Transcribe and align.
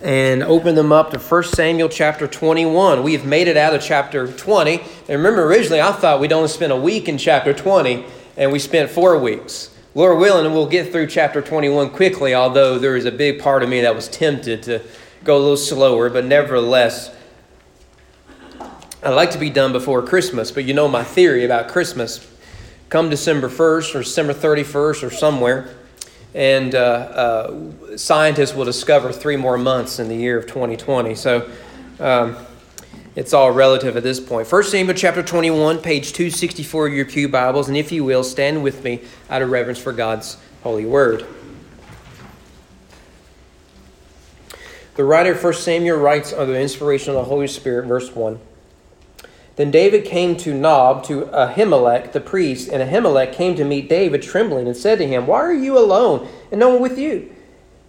and 0.00 0.42
open 0.42 0.74
them 0.74 0.92
up 0.92 1.10
to 1.10 1.18
1 1.18 1.44
Samuel 1.44 1.88
chapter 1.88 2.26
21. 2.26 3.02
We 3.02 3.12
have 3.12 3.26
made 3.26 3.48
it 3.48 3.56
out 3.56 3.74
of 3.74 3.82
chapter 3.82 4.26
20. 4.32 4.78
And 4.78 5.08
remember, 5.08 5.44
originally 5.44 5.80
I 5.80 5.92
thought 5.92 6.20
we'd 6.20 6.32
only 6.32 6.48
spend 6.48 6.72
a 6.72 6.76
week 6.76 7.08
in 7.08 7.18
chapter 7.18 7.52
20, 7.52 8.04
and 8.36 8.50
we 8.50 8.58
spent 8.58 8.90
four 8.90 9.18
weeks. 9.18 9.74
Lord 9.94 10.18
willing, 10.18 10.50
we'll 10.52 10.68
get 10.68 10.92
through 10.92 11.08
chapter 11.08 11.42
21 11.42 11.90
quickly, 11.90 12.34
although 12.34 12.78
there 12.78 12.96
is 12.96 13.04
a 13.04 13.12
big 13.12 13.40
part 13.40 13.62
of 13.62 13.68
me 13.68 13.80
that 13.82 13.94
was 13.94 14.08
tempted 14.08 14.62
to 14.62 14.82
go 15.24 15.36
a 15.36 15.40
little 15.40 15.56
slower, 15.56 16.08
but 16.08 16.24
nevertheless, 16.24 17.14
I'd 19.02 19.10
like 19.10 19.32
to 19.32 19.38
be 19.38 19.50
done 19.50 19.72
before 19.72 20.02
Christmas, 20.02 20.50
but 20.50 20.64
you 20.64 20.74
know 20.74 20.86
my 20.86 21.04
theory 21.04 21.44
about 21.44 21.68
Christmas. 21.68 22.26
Come 22.88 23.10
December 23.10 23.48
1st 23.48 23.94
or 23.94 24.02
December 24.02 24.32
31st 24.32 25.02
or 25.02 25.10
somewhere, 25.10 25.74
and 26.34 26.74
uh, 26.74 26.78
uh, 26.78 27.96
scientists 27.96 28.54
will 28.54 28.64
discover 28.64 29.12
three 29.12 29.36
more 29.36 29.58
months 29.58 29.98
in 29.98 30.08
the 30.08 30.14
year 30.14 30.38
of 30.38 30.46
2020. 30.46 31.14
So 31.14 31.50
um, 31.98 32.36
it's 33.16 33.34
all 33.34 33.50
relative 33.50 33.96
at 33.96 34.02
this 34.02 34.20
point. 34.20 34.50
1 34.50 34.62
Samuel 34.64 34.96
chapter 34.96 35.22
21, 35.22 35.78
page 35.78 36.12
264 36.12 36.88
of 36.88 36.92
your 36.94 37.04
Pew 37.04 37.28
Bibles, 37.28 37.68
and 37.68 37.76
if 37.76 37.90
you 37.90 38.04
will, 38.04 38.22
stand 38.22 38.62
with 38.62 38.84
me 38.84 39.00
out 39.28 39.42
of 39.42 39.50
reverence 39.50 39.78
for 39.78 39.92
God's 39.92 40.36
holy 40.62 40.86
word. 40.86 41.26
The 44.94 45.04
writer 45.04 45.32
of 45.32 45.42
1 45.42 45.54
Samuel 45.54 45.98
writes 45.98 46.32
under 46.32 46.52
the 46.52 46.60
inspiration 46.60 47.10
of 47.10 47.16
the 47.16 47.24
Holy 47.24 47.46
Spirit, 47.48 47.86
verse 47.86 48.14
1. 48.14 48.38
Then 49.56 49.70
David 49.70 50.04
came 50.04 50.36
to 50.38 50.54
Nob, 50.54 51.04
to 51.04 51.22
Ahimelech 51.26 52.12
the 52.12 52.20
priest, 52.20 52.68
and 52.68 52.82
Ahimelech 52.82 53.32
came 53.32 53.54
to 53.56 53.64
meet 53.64 53.88
David 53.88 54.22
trembling 54.22 54.66
and 54.66 54.76
said 54.76 54.98
to 54.98 55.06
him, 55.06 55.26
Why 55.26 55.40
are 55.40 55.52
you 55.52 55.78
alone 55.78 56.28
and 56.50 56.60
no 56.60 56.70
one 56.70 56.82
with 56.82 56.98
you? 56.98 57.34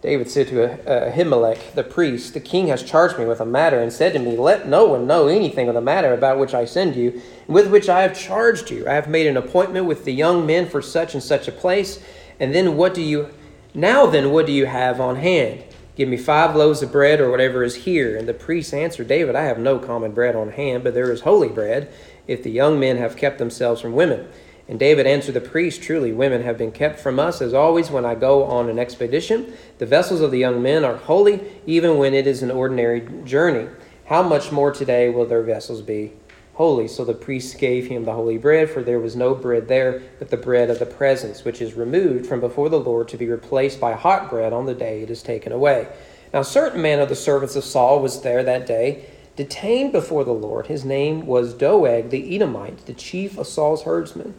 David 0.02 0.32
said 0.32 0.48
to 0.48 0.80
Ahimelech 0.86 1.76
the 1.76 1.84
priest, 1.84 2.34
The 2.34 2.40
king 2.40 2.68
has 2.68 2.82
charged 2.82 3.20
me 3.20 3.26
with 3.26 3.40
a 3.40 3.46
matter 3.46 3.80
and 3.80 3.94
said 3.94 4.14
to 4.14 4.20
me, 4.20 4.36
Let 4.36 4.68
no 4.68 4.86
one 4.86 5.06
know 5.06 5.28
anything 5.28 5.68
of 5.68 5.76
the 5.76 5.82
matter 5.82 6.14
about 6.14 6.40
which 6.40 6.56
I 6.56 6.66
send 6.66 6.96
you, 6.96 7.22
and 7.46 7.56
with 7.56 7.70
which 7.70 7.88
I 7.88 8.02
have 8.02 8.18
charged 8.18 8.72
you. 8.72 8.88
I 8.88 8.94
have 8.94 9.08
made 9.08 9.28
an 9.28 9.38
appointment 9.38 9.86
with 9.86 10.04
the 10.04 10.14
young 10.14 10.46
men 10.46 10.68
for 10.68 10.82
such 10.82 11.14
and 11.14 11.22
such 11.22 11.48
a 11.48 11.52
place. 11.52 12.04
And 12.40 12.54
then 12.56 12.76
what 12.76 12.96
do 12.96 13.02
you 13.02 13.30
now 13.74 14.06
then 14.06 14.32
what 14.32 14.48
do 14.48 14.52
you 14.52 14.66
have 14.66 15.00
on 15.00 15.16
hand? 15.16 15.64
Give 15.96 16.08
me 16.08 16.18
five 16.18 16.56
loaves 16.56 16.82
of 16.82 16.92
bread 16.92 17.20
or 17.20 17.30
whatever 17.30 17.64
is 17.64 17.76
here. 17.76 18.18
And 18.18 18.28
the 18.28 18.34
priest 18.34 18.74
answered 18.74 19.08
David, 19.08 19.36
I 19.36 19.44
have 19.44 19.60
no 19.60 19.78
common 19.78 20.12
bread 20.14 20.36
on 20.36 20.52
hand, 20.52 20.84
but 20.84 20.94
there 20.94 21.12
is 21.12 21.22
holy 21.22 21.50
bread, 21.50 21.92
if 22.28 22.44
the 22.44 22.52
young 22.52 22.80
men 22.80 22.98
have 22.98 23.18
kept 23.18 23.38
themselves 23.38 23.82
from 23.82 23.94
women. 23.94 24.28
And 24.68 24.80
David 24.80 25.06
answered 25.06 25.34
the 25.34 25.42
priest, 25.42 25.84
Truly, 25.84 26.14
women 26.14 26.44
have 26.44 26.58
been 26.58 26.72
kept 26.72 27.00
from 27.00 27.20
us, 27.20 27.42
as 27.42 27.54
always 27.54 27.92
when 27.92 28.06
I 28.06 28.16
go 28.16 28.46
on 28.46 28.70
an 28.70 28.80
expedition. 28.80 29.54
The 29.80 29.86
vessels 29.86 30.22
of 30.22 30.32
the 30.32 30.40
young 30.40 30.62
men 30.62 30.86
are 30.86 30.96
holy, 30.96 31.42
even 31.66 31.98
when 31.98 32.14
it 32.14 32.26
is 32.26 32.42
an 32.42 32.52
ordinary 32.52 33.02
journey. 33.26 33.68
How 34.06 34.24
much 34.24 34.52
more 34.52 34.72
today 34.72 35.10
will 35.10 35.26
their 35.26 35.44
vessels 35.44 35.82
be 35.82 36.14
holy? 36.54 36.88
So 36.88 37.06
the 37.06 37.14
priest 37.14 37.58
gave 37.58 37.88
him 37.88 38.06
the 38.06 38.14
holy 38.14 38.38
bread, 38.38 38.70
for 38.70 38.84
there 38.84 39.00
was 39.00 39.16
no 39.16 39.36
bread 39.36 39.68
there 39.68 40.02
but 40.20 40.30
the 40.30 40.38
bread 40.38 40.70
of 40.70 40.80
the 40.80 40.86
presence, 40.86 41.44
which 41.44 41.62
is 41.62 41.74
removed 41.74 42.26
from 42.26 42.40
before 42.40 42.70
the 42.70 42.80
Lord 42.80 43.08
to 43.10 43.18
be 43.18 43.28
replaced 43.28 43.80
by 43.80 43.94
hot 43.94 44.30
bread 44.30 44.54
on 44.54 44.66
the 44.66 44.74
day 44.74 45.02
it 45.02 45.10
is 45.10 45.24
taken 45.24 45.52
away. 45.52 45.88
Now, 46.34 46.40
a 46.42 46.46
certain 46.46 46.82
man 46.82 47.00
of 47.00 47.10
the 47.10 47.16
servants 47.16 47.56
of 47.56 47.64
Saul 47.64 48.02
was 48.02 48.22
there 48.22 48.44
that 48.44 48.66
day 48.66 49.06
detained 49.36 49.92
before 49.92 50.24
the 50.24 50.34
Lord. 50.34 50.68
His 50.68 50.86
name 50.86 51.26
was 51.26 51.54
Doeg 51.54 52.10
the 52.10 52.36
Edomite, 52.36 52.86
the 52.86 52.94
chief 52.94 53.38
of 53.38 53.48
Saul's 53.48 53.84
herdsmen. 53.84 54.36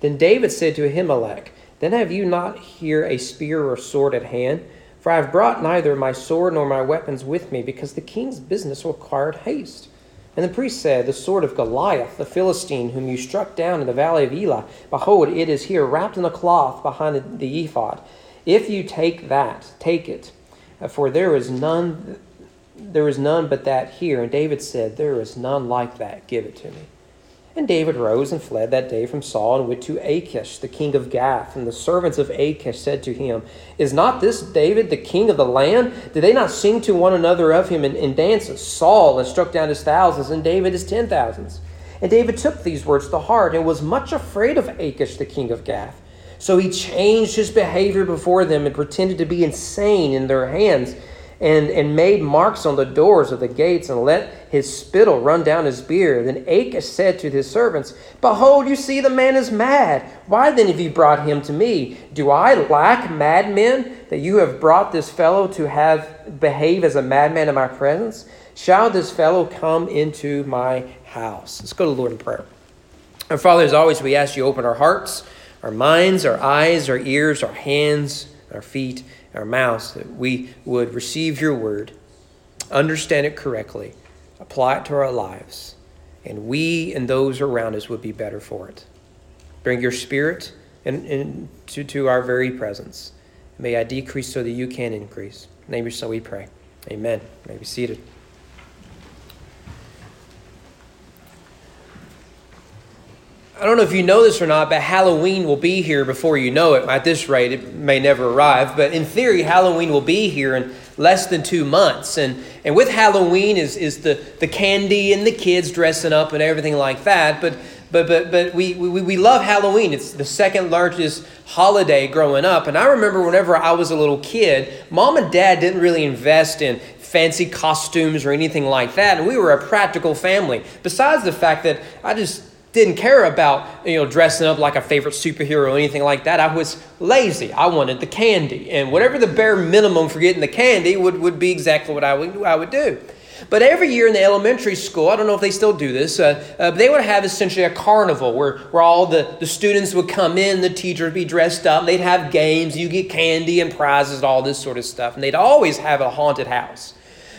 Then 0.00 0.16
David 0.16 0.52
said 0.52 0.76
to 0.76 0.88
Ahimelech, 0.88 1.48
Then 1.80 1.92
have 1.92 2.12
you 2.12 2.24
not 2.24 2.58
here 2.58 3.04
a 3.04 3.18
spear 3.18 3.64
or 3.64 3.76
sword 3.76 4.14
at 4.14 4.24
hand? 4.24 4.64
For 5.00 5.12
I 5.12 5.16
have 5.16 5.32
brought 5.32 5.62
neither 5.62 5.94
my 5.94 6.12
sword 6.12 6.54
nor 6.54 6.66
my 6.66 6.82
weapons 6.82 7.24
with 7.24 7.52
me, 7.52 7.62
because 7.62 7.94
the 7.94 8.00
king's 8.00 8.40
business 8.40 8.84
required 8.84 9.36
haste. 9.36 9.88
And 10.36 10.44
the 10.44 10.52
priest 10.52 10.82
said, 10.82 11.06
The 11.06 11.12
sword 11.12 11.44
of 11.44 11.56
Goliath, 11.56 12.18
the 12.18 12.26
Philistine, 12.26 12.90
whom 12.90 13.08
you 13.08 13.16
struck 13.16 13.56
down 13.56 13.80
in 13.80 13.86
the 13.86 13.92
valley 13.92 14.24
of 14.24 14.32
Elah, 14.32 14.66
behold, 14.90 15.28
it 15.28 15.48
is 15.48 15.64
here, 15.64 15.86
wrapped 15.86 16.18
in 16.18 16.24
a 16.24 16.30
cloth 16.30 16.82
behind 16.82 17.38
the 17.38 17.64
ephod. 17.64 18.02
If 18.44 18.68
you 18.68 18.84
take 18.84 19.28
that, 19.28 19.72
take 19.78 20.08
it, 20.08 20.32
uh, 20.80 20.88
for 20.88 21.10
there 21.10 21.34
is 21.34 21.50
none 21.50 22.18
there 22.78 23.08
is 23.08 23.18
none 23.18 23.48
but 23.48 23.64
that 23.64 23.90
here. 23.90 24.22
And 24.22 24.30
David 24.30 24.60
said, 24.62 24.96
There 24.96 25.20
is 25.20 25.36
none 25.36 25.68
like 25.68 25.98
that. 25.98 26.26
Give 26.26 26.44
it 26.44 26.56
to 26.56 26.68
me. 26.68 26.82
And 27.56 27.66
David 27.66 27.96
rose 27.96 28.32
and 28.32 28.42
fled 28.42 28.70
that 28.72 28.90
day 28.90 29.06
from 29.06 29.22
Saul 29.22 29.60
and 29.60 29.68
went 29.68 29.82
to 29.84 29.96
Achish, 30.06 30.58
the 30.58 30.68
king 30.68 30.94
of 30.94 31.08
Gath. 31.08 31.56
And 31.56 31.66
the 31.66 31.72
servants 31.72 32.18
of 32.18 32.28
Achish 32.28 32.78
said 32.78 33.02
to 33.04 33.14
him, 33.14 33.42
Is 33.78 33.94
not 33.94 34.20
this 34.20 34.42
David 34.42 34.90
the 34.90 34.98
king 34.98 35.30
of 35.30 35.38
the 35.38 35.46
land? 35.46 35.94
Did 36.12 36.20
they 36.20 36.34
not 36.34 36.50
sing 36.50 36.82
to 36.82 36.94
one 36.94 37.14
another 37.14 37.52
of 37.52 37.70
him 37.70 37.82
in, 37.82 37.96
in? 37.96 38.40
Saul 38.40 39.16
has 39.16 39.30
struck 39.30 39.52
down 39.52 39.70
his 39.70 39.82
thousands, 39.82 40.28
and 40.28 40.44
David 40.44 40.74
his 40.74 40.84
ten 40.84 41.08
thousands. 41.08 41.60
And 42.02 42.10
David 42.10 42.36
took 42.36 42.62
these 42.62 42.84
words 42.84 43.08
to 43.08 43.18
heart 43.18 43.54
and 43.54 43.64
was 43.64 43.80
much 43.80 44.12
afraid 44.12 44.58
of 44.58 44.68
Achish, 44.78 45.16
the 45.16 45.24
king 45.24 45.50
of 45.50 45.64
Gath. 45.64 45.98
So 46.38 46.58
he 46.58 46.70
changed 46.70 47.36
his 47.36 47.50
behavior 47.50 48.04
before 48.04 48.44
them 48.44 48.66
and 48.66 48.74
pretended 48.74 49.16
to 49.16 49.24
be 49.24 49.42
insane 49.42 50.12
in 50.12 50.26
their 50.26 50.48
hands 50.48 50.94
and, 51.40 51.68
and 51.68 51.94
made 51.94 52.22
marks 52.22 52.64
on 52.64 52.76
the 52.76 52.84
doors 52.84 53.30
of 53.30 53.40
the 53.40 53.48
gates 53.48 53.90
and 53.90 54.02
let 54.02 54.48
his 54.50 54.78
spittle 54.78 55.20
run 55.20 55.42
down 55.44 55.66
his 55.66 55.82
beard. 55.82 56.26
Then 56.26 56.44
Achish 56.46 56.86
said 56.86 57.18
to 57.18 57.30
his 57.30 57.50
servants, 57.50 57.92
Behold, 58.20 58.66
you 58.66 58.76
see 58.76 59.00
the 59.00 59.10
man 59.10 59.36
is 59.36 59.50
mad. 59.50 60.02
Why 60.26 60.50
then 60.50 60.68
have 60.68 60.80
you 60.80 60.90
brought 60.90 61.26
him 61.26 61.42
to 61.42 61.52
me? 61.52 61.98
Do 62.14 62.30
I 62.30 62.54
lack 62.54 63.10
madmen 63.10 63.98
that 64.08 64.18
you 64.18 64.36
have 64.36 64.60
brought 64.60 64.92
this 64.92 65.10
fellow 65.10 65.46
to 65.48 65.68
have 65.68 66.40
behave 66.40 66.84
as 66.84 66.96
a 66.96 67.02
madman 67.02 67.48
in 67.48 67.54
my 67.54 67.68
presence? 67.68 68.26
Shall 68.54 68.88
this 68.88 69.10
fellow 69.10 69.44
come 69.44 69.88
into 69.88 70.42
my 70.44 70.84
house? 71.04 71.60
Let's 71.60 71.74
go 71.74 71.84
to 71.84 71.90
the 71.90 71.96
Lord 71.96 72.12
in 72.12 72.18
prayer. 72.18 72.46
Our 73.28 73.36
Father, 73.36 73.64
as 73.64 73.74
always, 73.74 74.00
we 74.00 74.14
ask 74.14 74.36
you 74.36 74.46
open 74.46 74.64
our 74.64 74.76
hearts, 74.76 75.24
our 75.62 75.70
minds, 75.70 76.24
our 76.24 76.40
eyes, 76.40 76.88
our 76.88 76.98
ears, 76.98 77.42
our 77.42 77.52
hands, 77.52 78.28
our 78.54 78.62
feet 78.62 79.02
our 79.36 79.44
mouths, 79.44 79.92
that 79.94 80.16
we 80.16 80.54
would 80.64 80.94
receive 80.94 81.40
your 81.40 81.54
word, 81.54 81.92
understand 82.70 83.26
it 83.26 83.36
correctly, 83.36 83.92
apply 84.40 84.78
it 84.78 84.84
to 84.86 84.94
our 84.94 85.12
lives, 85.12 85.76
and 86.24 86.46
we 86.46 86.94
and 86.94 87.08
those 87.08 87.40
around 87.40 87.76
us 87.76 87.88
would 87.88 88.02
be 88.02 88.12
better 88.12 88.40
for 88.40 88.68
it. 88.68 88.86
Bring 89.62 89.80
your 89.80 89.92
spirit 89.92 90.52
into 90.84 91.48
to, 91.66 91.84
to 91.84 92.08
our 92.08 92.22
very 92.22 92.50
presence. 92.50 93.12
May 93.58 93.76
I 93.76 93.84
decrease 93.84 94.32
so 94.32 94.42
that 94.42 94.50
you 94.50 94.66
can 94.66 94.92
increase. 94.92 95.48
In 95.66 95.72
name 95.72 95.84
your 95.84 95.90
son 95.90 96.08
we 96.08 96.20
pray. 96.20 96.48
Amen. 96.90 97.20
May 97.48 97.56
be 97.56 97.64
seated. 97.64 98.00
I 103.58 103.64
don't 103.64 103.78
know 103.78 103.84
if 103.84 103.94
you 103.94 104.02
know 104.02 104.22
this 104.22 104.42
or 104.42 104.46
not, 104.46 104.68
but 104.68 104.82
Halloween 104.82 105.44
will 105.44 105.56
be 105.56 105.80
here 105.80 106.04
before 106.04 106.36
you 106.36 106.50
know 106.50 106.74
it. 106.74 106.86
At 106.86 107.04
this 107.04 107.26
rate, 107.26 107.52
it 107.52 107.72
may 107.74 107.98
never 107.98 108.28
arrive. 108.28 108.76
But 108.76 108.92
in 108.92 109.06
theory, 109.06 109.42
Halloween 109.42 109.88
will 109.88 110.02
be 110.02 110.28
here 110.28 110.56
in 110.56 110.74
less 110.98 111.28
than 111.28 111.42
two 111.42 111.64
months. 111.64 112.18
And, 112.18 112.44
and 112.66 112.76
with 112.76 112.90
Halloween 112.90 113.56
is, 113.56 113.78
is 113.78 114.02
the, 114.02 114.22
the 114.40 114.46
candy 114.46 115.14
and 115.14 115.26
the 115.26 115.32
kids 115.32 115.72
dressing 115.72 116.12
up 116.12 116.34
and 116.34 116.42
everything 116.42 116.74
like 116.74 117.04
that. 117.04 117.40
But, 117.40 117.56
but, 117.90 118.06
but, 118.06 118.30
but 118.30 118.54
we, 118.54 118.74
we, 118.74 119.00
we 119.00 119.16
love 119.16 119.42
Halloween. 119.42 119.94
It's 119.94 120.12
the 120.12 120.24
second 120.26 120.70
largest 120.70 121.26
holiday 121.46 122.08
growing 122.08 122.44
up. 122.44 122.66
And 122.66 122.76
I 122.76 122.88
remember 122.88 123.24
whenever 123.24 123.56
I 123.56 123.72
was 123.72 123.90
a 123.90 123.96
little 123.96 124.18
kid, 124.18 124.84
mom 124.90 125.16
and 125.16 125.32
dad 125.32 125.60
didn't 125.60 125.80
really 125.80 126.04
invest 126.04 126.60
in 126.60 126.78
fancy 126.98 127.46
costumes 127.46 128.26
or 128.26 128.32
anything 128.32 128.66
like 128.66 128.96
that. 128.96 129.16
And 129.16 129.26
we 129.26 129.38
were 129.38 129.52
a 129.52 129.66
practical 129.66 130.14
family. 130.14 130.62
Besides 130.82 131.24
the 131.24 131.32
fact 131.32 131.62
that 131.62 131.80
I 132.04 132.12
just 132.12 132.42
didn't 132.76 132.96
care 132.96 133.24
about 133.24 133.86
you 133.86 133.96
know 133.96 134.08
dressing 134.08 134.46
up 134.46 134.58
like 134.58 134.76
a 134.76 134.80
favorite 134.80 135.14
superhero 135.14 135.68
or 135.68 135.76
anything 135.76 136.04
like 136.04 136.24
that. 136.24 136.38
I 136.38 136.54
was 136.54 136.80
lazy. 137.00 137.52
I 137.52 137.66
wanted 137.66 137.98
the 137.98 138.06
candy, 138.06 138.70
and 138.70 138.92
whatever 138.92 139.18
the 139.18 139.26
bare 139.26 139.56
minimum 139.56 140.08
for 140.08 140.20
getting 140.20 140.40
the 140.40 140.48
candy 140.48 140.96
would, 140.96 141.18
would 141.18 141.38
be 141.40 141.50
exactly 141.50 141.92
what 141.92 142.04
I 142.04 142.14
would 142.14 142.42
I 142.44 142.54
would 142.54 142.70
do. 142.70 143.00
But 143.50 143.62
every 143.62 143.92
year 143.92 144.06
in 144.06 144.14
the 144.14 144.22
elementary 144.22 144.74
school, 144.74 145.08
I 145.08 145.16
don't 145.16 145.26
know 145.26 145.34
if 145.34 145.40
they 145.40 145.50
still 145.50 145.72
do 145.72 145.92
this, 145.92 146.18
uh, 146.18 146.42
uh, 146.58 146.70
they 146.70 146.88
would 146.88 147.02
have 147.02 147.24
essentially 147.24 147.64
a 147.64 147.74
carnival 147.74 148.32
where, 148.32 148.58
where 148.70 148.82
all 148.82 149.06
the, 149.06 149.36
the 149.40 149.46
students 149.46 149.94
would 149.94 150.08
come 150.08 150.38
in, 150.38 150.62
the 150.62 150.70
teacher 150.70 151.04
would 151.04 151.14
be 151.14 151.26
dressed 151.26 151.66
up, 151.66 151.84
they'd 151.84 152.00
have 152.00 152.32
games, 152.32 152.76
you 152.78 152.88
get 152.88 153.10
candy 153.10 153.60
and 153.60 153.76
prizes, 153.76 154.22
all 154.22 154.40
this 154.40 154.58
sort 154.58 154.78
of 154.78 154.86
stuff. 154.86 155.14
And 155.14 155.22
they'd 155.22 155.34
always 155.34 155.76
have 155.76 156.00
a 156.00 156.08
haunted 156.08 156.46
house. 156.46 156.94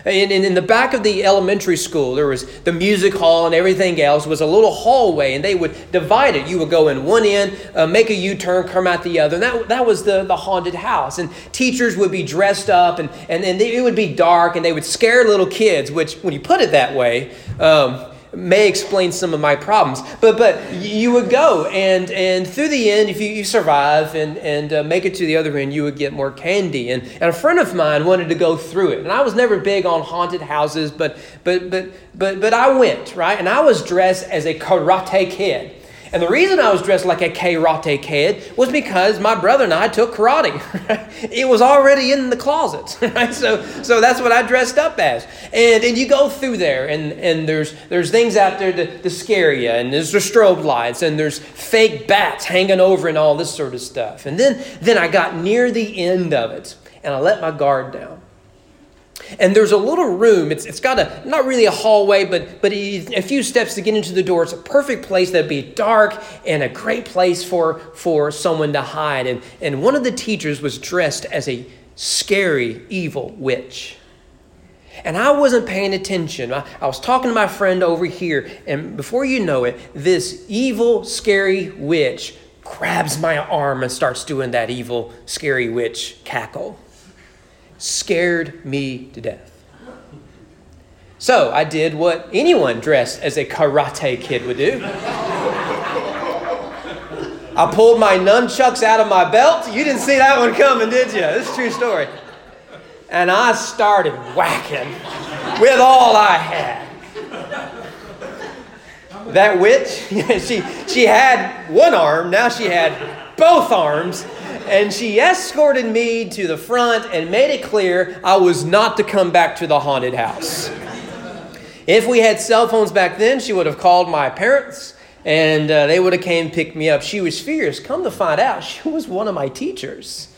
In, 0.07 0.31
in, 0.31 0.45
in, 0.45 0.54
the 0.54 0.62
back 0.62 0.94
of 0.94 1.04
the 1.04 1.25
elementary 1.25 1.75
school, 1.75 2.15
there 2.15 2.27
was 2.27 2.45
the 2.62 2.71
music 2.71 3.13
hall 3.13 3.45
and 3.45 3.54
everything 3.54 4.01
else 4.01 4.25
was 4.25 4.39
a 4.39 4.45
little 4.45 4.74
hallway, 4.74 5.33
and 5.33 5.44
they 5.44 5.54
would 5.54 5.75
divide 5.92 6.36
it. 6.36 6.48
You 6.48 6.59
would 6.59 6.69
go 6.69 6.88
in 6.88 7.04
one 7.04 7.25
end, 7.25 7.57
uh, 7.75 7.86
make 7.86 8.09
a 8.09 8.13
U-turn, 8.13 8.68
come 8.68 8.88
out 8.88 9.04
the 9.04 9.19
other. 9.19 9.36
And 9.36 9.44
that, 9.44 9.68
that 9.68 9.86
was 9.86 10.04
the, 10.04 10.24
the 10.24 10.36
haunted 10.36 10.75
house. 10.75 11.19
And 11.19 11.30
teachers 11.51 11.98
would 11.98 12.12
be 12.12 12.24
dressed 12.24 12.69
up, 12.69 13.00
and, 13.00 13.09
and, 13.27 13.44
and 13.44 13.62
it 13.62 13.83
would 13.83 13.95
be 13.95 14.13
dark, 14.13 14.56
and 14.56 14.63
they 14.63 14.74
would 14.74 14.86
scare 14.86 15.25
little 15.25 15.48
kids, 15.48 15.92
which, 15.92 16.15
when 16.24 16.33
you 16.33 16.39
put 16.39 16.62
it 16.62 16.71
that 16.71 16.95
way, 16.95 17.36
um, 17.60 18.06
may 18.38 18.68
explain 18.68 19.12
some 19.12 19.34
of 19.34 19.39
my 19.39 19.56
problems. 19.56 20.01
But 20.22 20.38
but 20.38 20.74
you 20.74 21.12
would 21.12 21.30
go 21.30 21.66
and 21.66 22.10
and 22.12 22.48
through 22.48 22.69
the 22.69 22.92
end, 22.92 23.10
if 23.10 23.19
you, 23.19 23.28
you 23.28 23.44
survive 23.44 24.16
and 24.16 24.38
and 24.38 24.72
uh, 24.72 24.84
make 24.84 25.06
it 25.06 25.16
to 25.16 25.25
the 25.25 25.36
other 25.36 25.57
end, 25.57 25.74
you 25.74 25.84
would 25.84 25.98
get 25.98 26.13
more 26.13 26.31
candy. 26.31 26.92
And 26.92 27.04
and 27.04 27.24
a 27.24 27.34
friend 27.34 27.60
of 27.60 27.74
mine 27.74 28.06
wanted 28.06 28.30
to 28.30 28.36
go 28.36 28.56
through 28.56 28.92
it, 28.92 29.00
and 29.00 29.12
I 29.12 29.22
was 29.22 29.34
never 29.34 29.60
big 29.60 29.86
on 29.86 30.01
haunted 30.01 30.42
houses, 30.42 30.92
but 30.92 31.18
but 31.44 31.69
but 31.69 31.89
but 32.16 32.39
but 32.39 32.54
I 32.54 32.78
went 32.78 33.16
right, 33.16 33.38
and 33.38 33.50
I 33.50 33.62
was 33.62 33.84
dressed 33.84 34.30
as 34.30 34.45
a 34.45 34.57
karate 34.57 35.30
kid. 35.30 35.74
And 36.17 36.23
the 36.23 36.29
reason 36.29 36.59
I 36.59 36.71
was 36.71 36.81
dressed 36.81 37.05
like 37.05 37.21
a 37.21 37.29
karate 37.29 38.01
kid 38.01 38.51
was 38.57 38.71
because 38.71 39.19
my 39.19 39.35
brother 39.35 39.65
and 39.65 39.71
I 39.71 39.87
took 39.87 40.15
karate. 40.15 40.59
it 41.31 41.47
was 41.47 41.61
already 41.61 42.11
in 42.11 42.31
the 42.31 42.35
closet, 42.35 42.97
right? 43.13 43.31
So, 43.31 43.63
so 43.83 44.01
that's 44.01 44.19
what 44.19 44.31
I 44.31 44.41
dressed 44.41 44.79
up 44.79 44.97
as. 44.97 45.27
And, 45.53 45.83
and 45.83 45.95
you 45.95 46.09
go 46.09 46.27
through 46.27 46.57
there, 46.57 46.89
and, 46.89 47.11
and 47.13 47.47
there's, 47.47 47.75
there's 47.89 48.09
things 48.09 48.35
out 48.35 48.57
there 48.57 48.73
to, 48.73 48.99
to 48.99 49.09
scare 49.11 49.53
you, 49.53 49.69
and 49.69 49.93
there's 49.93 50.11
the 50.11 50.17
strobe 50.17 50.63
lights, 50.63 51.03
and 51.03 51.19
there's 51.19 51.37
fake 51.37 52.07
bats 52.07 52.45
hanging 52.45 52.79
over, 52.79 53.07
and 53.07 53.15
all 53.15 53.35
this 53.35 53.53
sort 53.53 53.75
of 53.75 53.81
stuff. 53.81 54.25
And 54.25 54.39
then, 54.39 54.59
then 54.81 54.97
I 54.97 55.09
got 55.09 55.35
near 55.35 55.69
the 55.69 55.99
end 56.03 56.33
of 56.33 56.49
it, 56.49 56.77
and 57.03 57.13
I 57.13 57.19
let 57.19 57.41
my 57.41 57.51
guard 57.51 57.93
down. 57.93 58.23
And 59.39 59.55
there's 59.55 59.71
a 59.71 59.77
little 59.77 60.17
room. 60.17 60.51
It's, 60.51 60.65
it's 60.65 60.79
got 60.79 60.99
a, 60.99 61.21
not 61.27 61.45
really 61.45 61.65
a 61.65 61.71
hallway, 61.71 62.23
but, 62.25 62.61
but 62.61 62.71
a 62.71 63.21
few 63.21 63.43
steps 63.43 63.75
to 63.75 63.81
get 63.81 63.95
into 63.95 64.13
the 64.13 64.23
door. 64.23 64.43
It's 64.43 64.53
a 64.53 64.57
perfect 64.57 65.05
place 65.05 65.31
that'd 65.31 65.49
be 65.49 65.61
dark 65.61 66.21
and 66.45 66.63
a 66.63 66.69
great 66.69 67.05
place 67.05 67.43
for, 67.43 67.79
for 67.93 68.31
someone 68.31 68.73
to 68.73 68.81
hide. 68.81 69.27
And, 69.27 69.41
and 69.61 69.81
one 69.81 69.95
of 69.95 70.03
the 70.03 70.11
teachers 70.11 70.61
was 70.61 70.77
dressed 70.77 71.25
as 71.25 71.47
a 71.47 71.65
scary, 71.95 72.85
evil 72.89 73.31
witch. 73.31 73.97
And 75.03 75.17
I 75.17 75.31
wasn't 75.31 75.67
paying 75.67 75.93
attention. 75.93 76.53
I, 76.53 76.65
I 76.81 76.87
was 76.87 76.99
talking 76.99 77.29
to 77.29 77.35
my 77.35 77.47
friend 77.47 77.83
over 77.83 78.05
here, 78.05 78.49
and 78.65 78.97
before 78.97 79.25
you 79.25 79.43
know 79.43 79.63
it, 79.63 79.79
this 79.93 80.45
evil, 80.47 81.03
scary 81.03 81.69
witch 81.69 82.35
grabs 82.63 83.19
my 83.19 83.37
arm 83.37 83.83
and 83.83 83.91
starts 83.91 84.23
doing 84.23 84.51
that 84.51 84.69
evil, 84.69 85.13
scary 85.25 85.69
witch 85.69 86.17
cackle 86.23 86.79
scared 87.77 88.65
me 88.65 89.06
to 89.13 89.21
death. 89.21 89.65
So 91.19 91.51
I 91.51 91.63
did 91.63 91.95
what 91.95 92.29
anyone 92.31 92.79
dressed 92.79 93.21
as 93.21 93.38
a 93.38 93.45
karate 93.45 94.21
kid 94.21 94.45
would 94.45 94.57
do. 94.57 94.81
I 97.56 97.71
pulled 97.74 98.00
my 98.00 98.19
nunchucks 98.19 98.83
out 98.83 99.00
of 99.00 99.07
my 99.07 99.29
belt. 99.31 99.68
You 99.74 99.83
didn't 99.83 100.01
see 100.01 100.18
that 100.18 100.38
one 100.38 100.53
coming, 100.53 100.91
did 100.91 101.07
you? 101.07 101.21
This 101.21 101.47
is 101.47 101.53
a 101.53 101.56
true 101.56 101.71
story. 101.71 102.07
And 103.09 103.31
I 103.31 103.53
started 103.53 104.13
whacking 104.35 104.91
with 105.59 105.79
all 105.79 106.15
I 106.15 106.38
had. 106.38 106.88
That 109.29 109.59
witch, 109.59 109.88
she, 110.44 110.62
she 110.88 111.06
had 111.06 111.68
one 111.71 111.95
arm, 111.95 112.29
now 112.29 112.47
she 112.47 112.65
had 112.65 113.35
both 113.38 113.71
arms, 113.71 114.24
and 114.69 114.93
she 114.93 115.19
escorted 115.19 115.85
me 115.85 116.29
to 116.29 116.47
the 116.47 116.57
front 116.57 117.05
and 117.13 117.31
made 117.31 117.51
it 117.53 117.63
clear 117.63 118.19
I 118.23 118.37
was 118.37 118.65
not 118.65 118.97
to 118.97 119.03
come 119.03 119.31
back 119.31 119.55
to 119.57 119.67
the 119.67 119.79
haunted 119.79 120.13
house. 120.13 120.69
If 121.87 122.05
we 122.07 122.19
had 122.19 122.39
cell 122.39 122.67
phones 122.67 122.91
back 122.91 123.17
then, 123.17 123.39
she 123.39 123.53
would 123.53 123.65
have 123.65 123.77
called 123.77 124.09
my 124.09 124.29
parents 124.29 124.93
and 125.23 125.69
uh, 125.69 125.87
they 125.87 125.99
would 125.99 126.13
have 126.13 126.21
came 126.21 126.51
pick 126.51 126.75
me 126.75 126.89
up. 126.89 127.01
She 127.01 127.21
was 127.21 127.39
fierce. 127.39 127.79
Come 127.79 128.03
to 128.03 128.11
find 128.11 128.39
out, 128.39 128.63
she 128.63 128.87
was 128.87 129.07
one 129.07 129.27
of 129.27 129.35
my 129.35 129.49
teachers. 129.49 130.29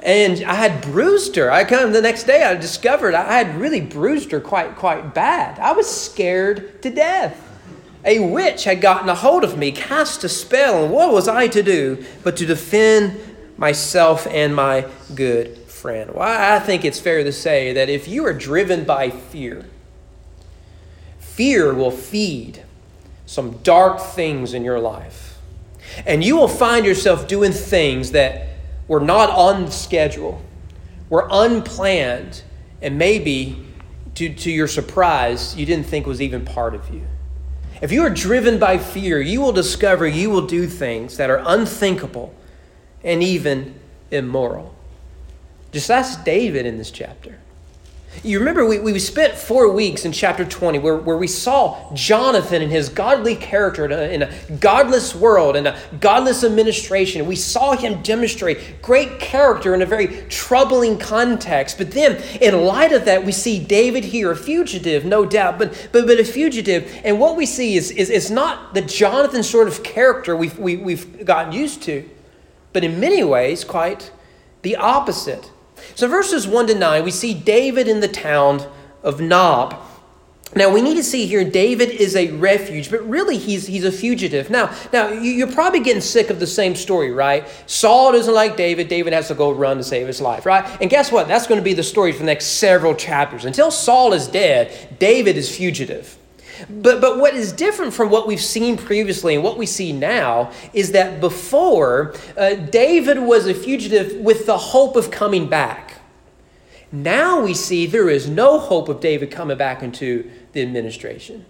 And 0.00 0.44
I 0.44 0.54
had 0.54 0.82
bruised 0.82 1.34
her. 1.36 1.50
I 1.50 1.64
come 1.64 1.92
the 1.92 2.02
next 2.02 2.24
day, 2.24 2.44
I 2.44 2.54
discovered 2.54 3.14
I 3.14 3.38
had 3.38 3.56
really 3.56 3.80
bruised 3.80 4.30
her 4.32 4.40
quite, 4.40 4.76
quite 4.76 5.14
bad. 5.14 5.58
I 5.58 5.72
was 5.72 5.88
scared 5.88 6.82
to 6.82 6.90
death. 6.90 7.43
A 8.04 8.18
witch 8.18 8.64
had 8.64 8.80
gotten 8.80 9.08
a 9.08 9.14
hold 9.14 9.44
of 9.44 9.56
me, 9.56 9.72
cast 9.72 10.24
a 10.24 10.28
spell, 10.28 10.84
and 10.84 10.92
what 10.92 11.12
was 11.12 11.26
I 11.26 11.48
to 11.48 11.62
do 11.62 12.04
but 12.22 12.36
to 12.36 12.46
defend 12.46 13.18
myself 13.56 14.26
and 14.26 14.54
my 14.54 14.86
good 15.14 15.56
friend? 15.56 16.10
Well, 16.14 16.22
I 16.22 16.58
think 16.58 16.84
it's 16.84 17.00
fair 17.00 17.24
to 17.24 17.32
say 17.32 17.72
that 17.72 17.88
if 17.88 18.06
you 18.06 18.26
are 18.26 18.34
driven 18.34 18.84
by 18.84 19.10
fear, 19.10 19.64
fear 21.18 21.72
will 21.72 21.90
feed 21.90 22.62
some 23.26 23.58
dark 23.58 24.00
things 24.00 24.52
in 24.52 24.64
your 24.64 24.78
life. 24.78 25.38
And 26.06 26.22
you 26.22 26.36
will 26.36 26.48
find 26.48 26.84
yourself 26.84 27.26
doing 27.26 27.52
things 27.52 28.10
that 28.10 28.48
were 28.86 29.00
not 29.00 29.30
on 29.30 29.70
schedule, 29.70 30.42
were 31.08 31.26
unplanned, 31.30 32.42
and 32.82 32.98
maybe, 32.98 33.64
to, 34.16 34.32
to 34.34 34.50
your 34.50 34.68
surprise, 34.68 35.56
you 35.56 35.64
didn't 35.64 35.86
think 35.86 36.06
was 36.06 36.20
even 36.20 36.44
part 36.44 36.74
of 36.74 36.90
you. 36.90 37.06
If 37.82 37.92
you 37.92 38.02
are 38.02 38.10
driven 38.10 38.58
by 38.58 38.78
fear, 38.78 39.20
you 39.20 39.40
will 39.40 39.52
discover 39.52 40.06
you 40.06 40.30
will 40.30 40.46
do 40.46 40.66
things 40.66 41.16
that 41.16 41.30
are 41.30 41.42
unthinkable 41.44 42.34
and 43.02 43.22
even 43.22 43.74
immoral. 44.10 44.74
Just 45.72 45.90
ask 45.90 46.24
David 46.24 46.66
in 46.66 46.78
this 46.78 46.90
chapter. 46.90 47.38
You 48.22 48.38
remember, 48.38 48.64
we, 48.64 48.78
we 48.78 48.98
spent 48.98 49.34
four 49.34 49.70
weeks 49.70 50.04
in 50.04 50.12
chapter 50.12 50.44
20 50.44 50.78
where, 50.78 50.96
where 50.96 51.16
we 51.16 51.26
saw 51.26 51.92
Jonathan 51.94 52.62
and 52.62 52.70
his 52.70 52.88
godly 52.88 53.36
character 53.36 53.84
in 53.84 53.92
a, 53.92 54.02
in 54.02 54.22
a 54.22 54.56
godless 54.60 55.14
world 55.14 55.56
and 55.56 55.66
a 55.66 55.78
godless 56.00 56.44
administration. 56.44 57.26
We 57.26 57.36
saw 57.36 57.76
him 57.76 58.02
demonstrate 58.02 58.80
great 58.80 59.18
character 59.18 59.74
in 59.74 59.82
a 59.82 59.86
very 59.86 60.24
troubling 60.28 60.98
context. 60.98 61.76
But 61.76 61.90
then, 61.90 62.22
in 62.40 62.64
light 62.64 62.92
of 62.92 63.04
that, 63.04 63.24
we 63.24 63.32
see 63.32 63.58
David 63.62 64.04
here, 64.04 64.30
a 64.30 64.36
fugitive, 64.36 65.04
no 65.04 65.26
doubt, 65.26 65.58
but, 65.58 65.88
but, 65.92 66.06
but 66.06 66.18
a 66.18 66.24
fugitive. 66.24 66.90
And 67.04 67.18
what 67.18 67.36
we 67.36 67.46
see 67.46 67.76
is, 67.76 67.90
is, 67.90 68.10
is 68.10 68.30
not 68.30 68.74
the 68.74 68.82
Jonathan 68.82 69.42
sort 69.42 69.68
of 69.68 69.82
character 69.82 70.36
we've, 70.36 70.58
we, 70.58 70.76
we 70.76 70.96
have 70.96 71.24
gotten 71.24 71.52
used 71.52 71.82
to, 71.82 72.08
but 72.72 72.84
in 72.84 73.00
many 73.00 73.22
ways, 73.22 73.64
quite 73.64 74.12
the 74.62 74.76
opposite. 74.76 75.50
So, 75.94 76.08
verses 76.08 76.46
1 76.46 76.68
to 76.68 76.74
9, 76.74 77.04
we 77.04 77.10
see 77.10 77.34
David 77.34 77.88
in 77.88 78.00
the 78.00 78.08
town 78.08 78.66
of 79.02 79.20
Nob. 79.20 79.80
Now 80.56 80.70
we 80.70 80.82
need 80.82 80.94
to 80.94 81.02
see 81.02 81.26
here 81.26 81.44
David 81.44 81.90
is 81.90 82.14
a 82.14 82.30
refuge, 82.32 82.90
but 82.90 83.06
really 83.08 83.38
he's 83.38 83.66
he's 83.66 83.84
a 83.84 83.90
fugitive. 83.90 84.50
Now, 84.50 84.72
now 84.92 85.08
you're 85.08 85.50
probably 85.50 85.80
getting 85.80 86.00
sick 86.00 86.30
of 86.30 86.38
the 86.38 86.46
same 86.46 86.76
story, 86.76 87.10
right? 87.10 87.48
Saul 87.66 88.12
doesn't 88.12 88.32
like 88.32 88.56
David. 88.56 88.88
David 88.88 89.12
has 89.12 89.28
to 89.28 89.34
go 89.34 89.50
run 89.50 89.78
to 89.78 89.82
save 89.82 90.06
his 90.06 90.20
life, 90.20 90.46
right? 90.46 90.64
And 90.80 90.88
guess 90.88 91.10
what? 91.10 91.26
That's 91.26 91.46
going 91.46 91.58
to 91.58 91.64
be 91.64 91.74
the 91.74 91.82
story 91.82 92.12
for 92.12 92.20
the 92.20 92.26
next 92.26 92.46
several 92.46 92.94
chapters. 92.94 93.44
Until 93.44 93.70
Saul 93.70 94.12
is 94.12 94.28
dead, 94.28 94.96
David 95.00 95.36
is 95.36 95.54
fugitive. 95.54 96.16
But, 96.68 97.00
but 97.00 97.18
what 97.18 97.34
is 97.34 97.52
different 97.52 97.94
from 97.94 98.10
what 98.10 98.26
we've 98.26 98.40
seen 98.40 98.76
previously 98.76 99.34
and 99.34 99.42
what 99.42 99.58
we 99.58 99.66
see 99.66 99.92
now 99.92 100.52
is 100.72 100.92
that 100.92 101.20
before, 101.20 102.14
uh, 102.36 102.54
David 102.54 103.18
was 103.18 103.46
a 103.46 103.54
fugitive 103.54 104.20
with 104.20 104.46
the 104.46 104.56
hope 104.56 104.96
of 104.96 105.10
coming 105.10 105.48
back. 105.48 106.00
Now 106.92 107.42
we 107.42 107.54
see 107.54 107.86
there 107.86 108.08
is 108.08 108.28
no 108.28 108.58
hope 108.58 108.88
of 108.88 109.00
David 109.00 109.30
coming 109.30 109.58
back 109.58 109.82
into 109.82 110.30
the 110.52 110.62
administration. 110.62 111.44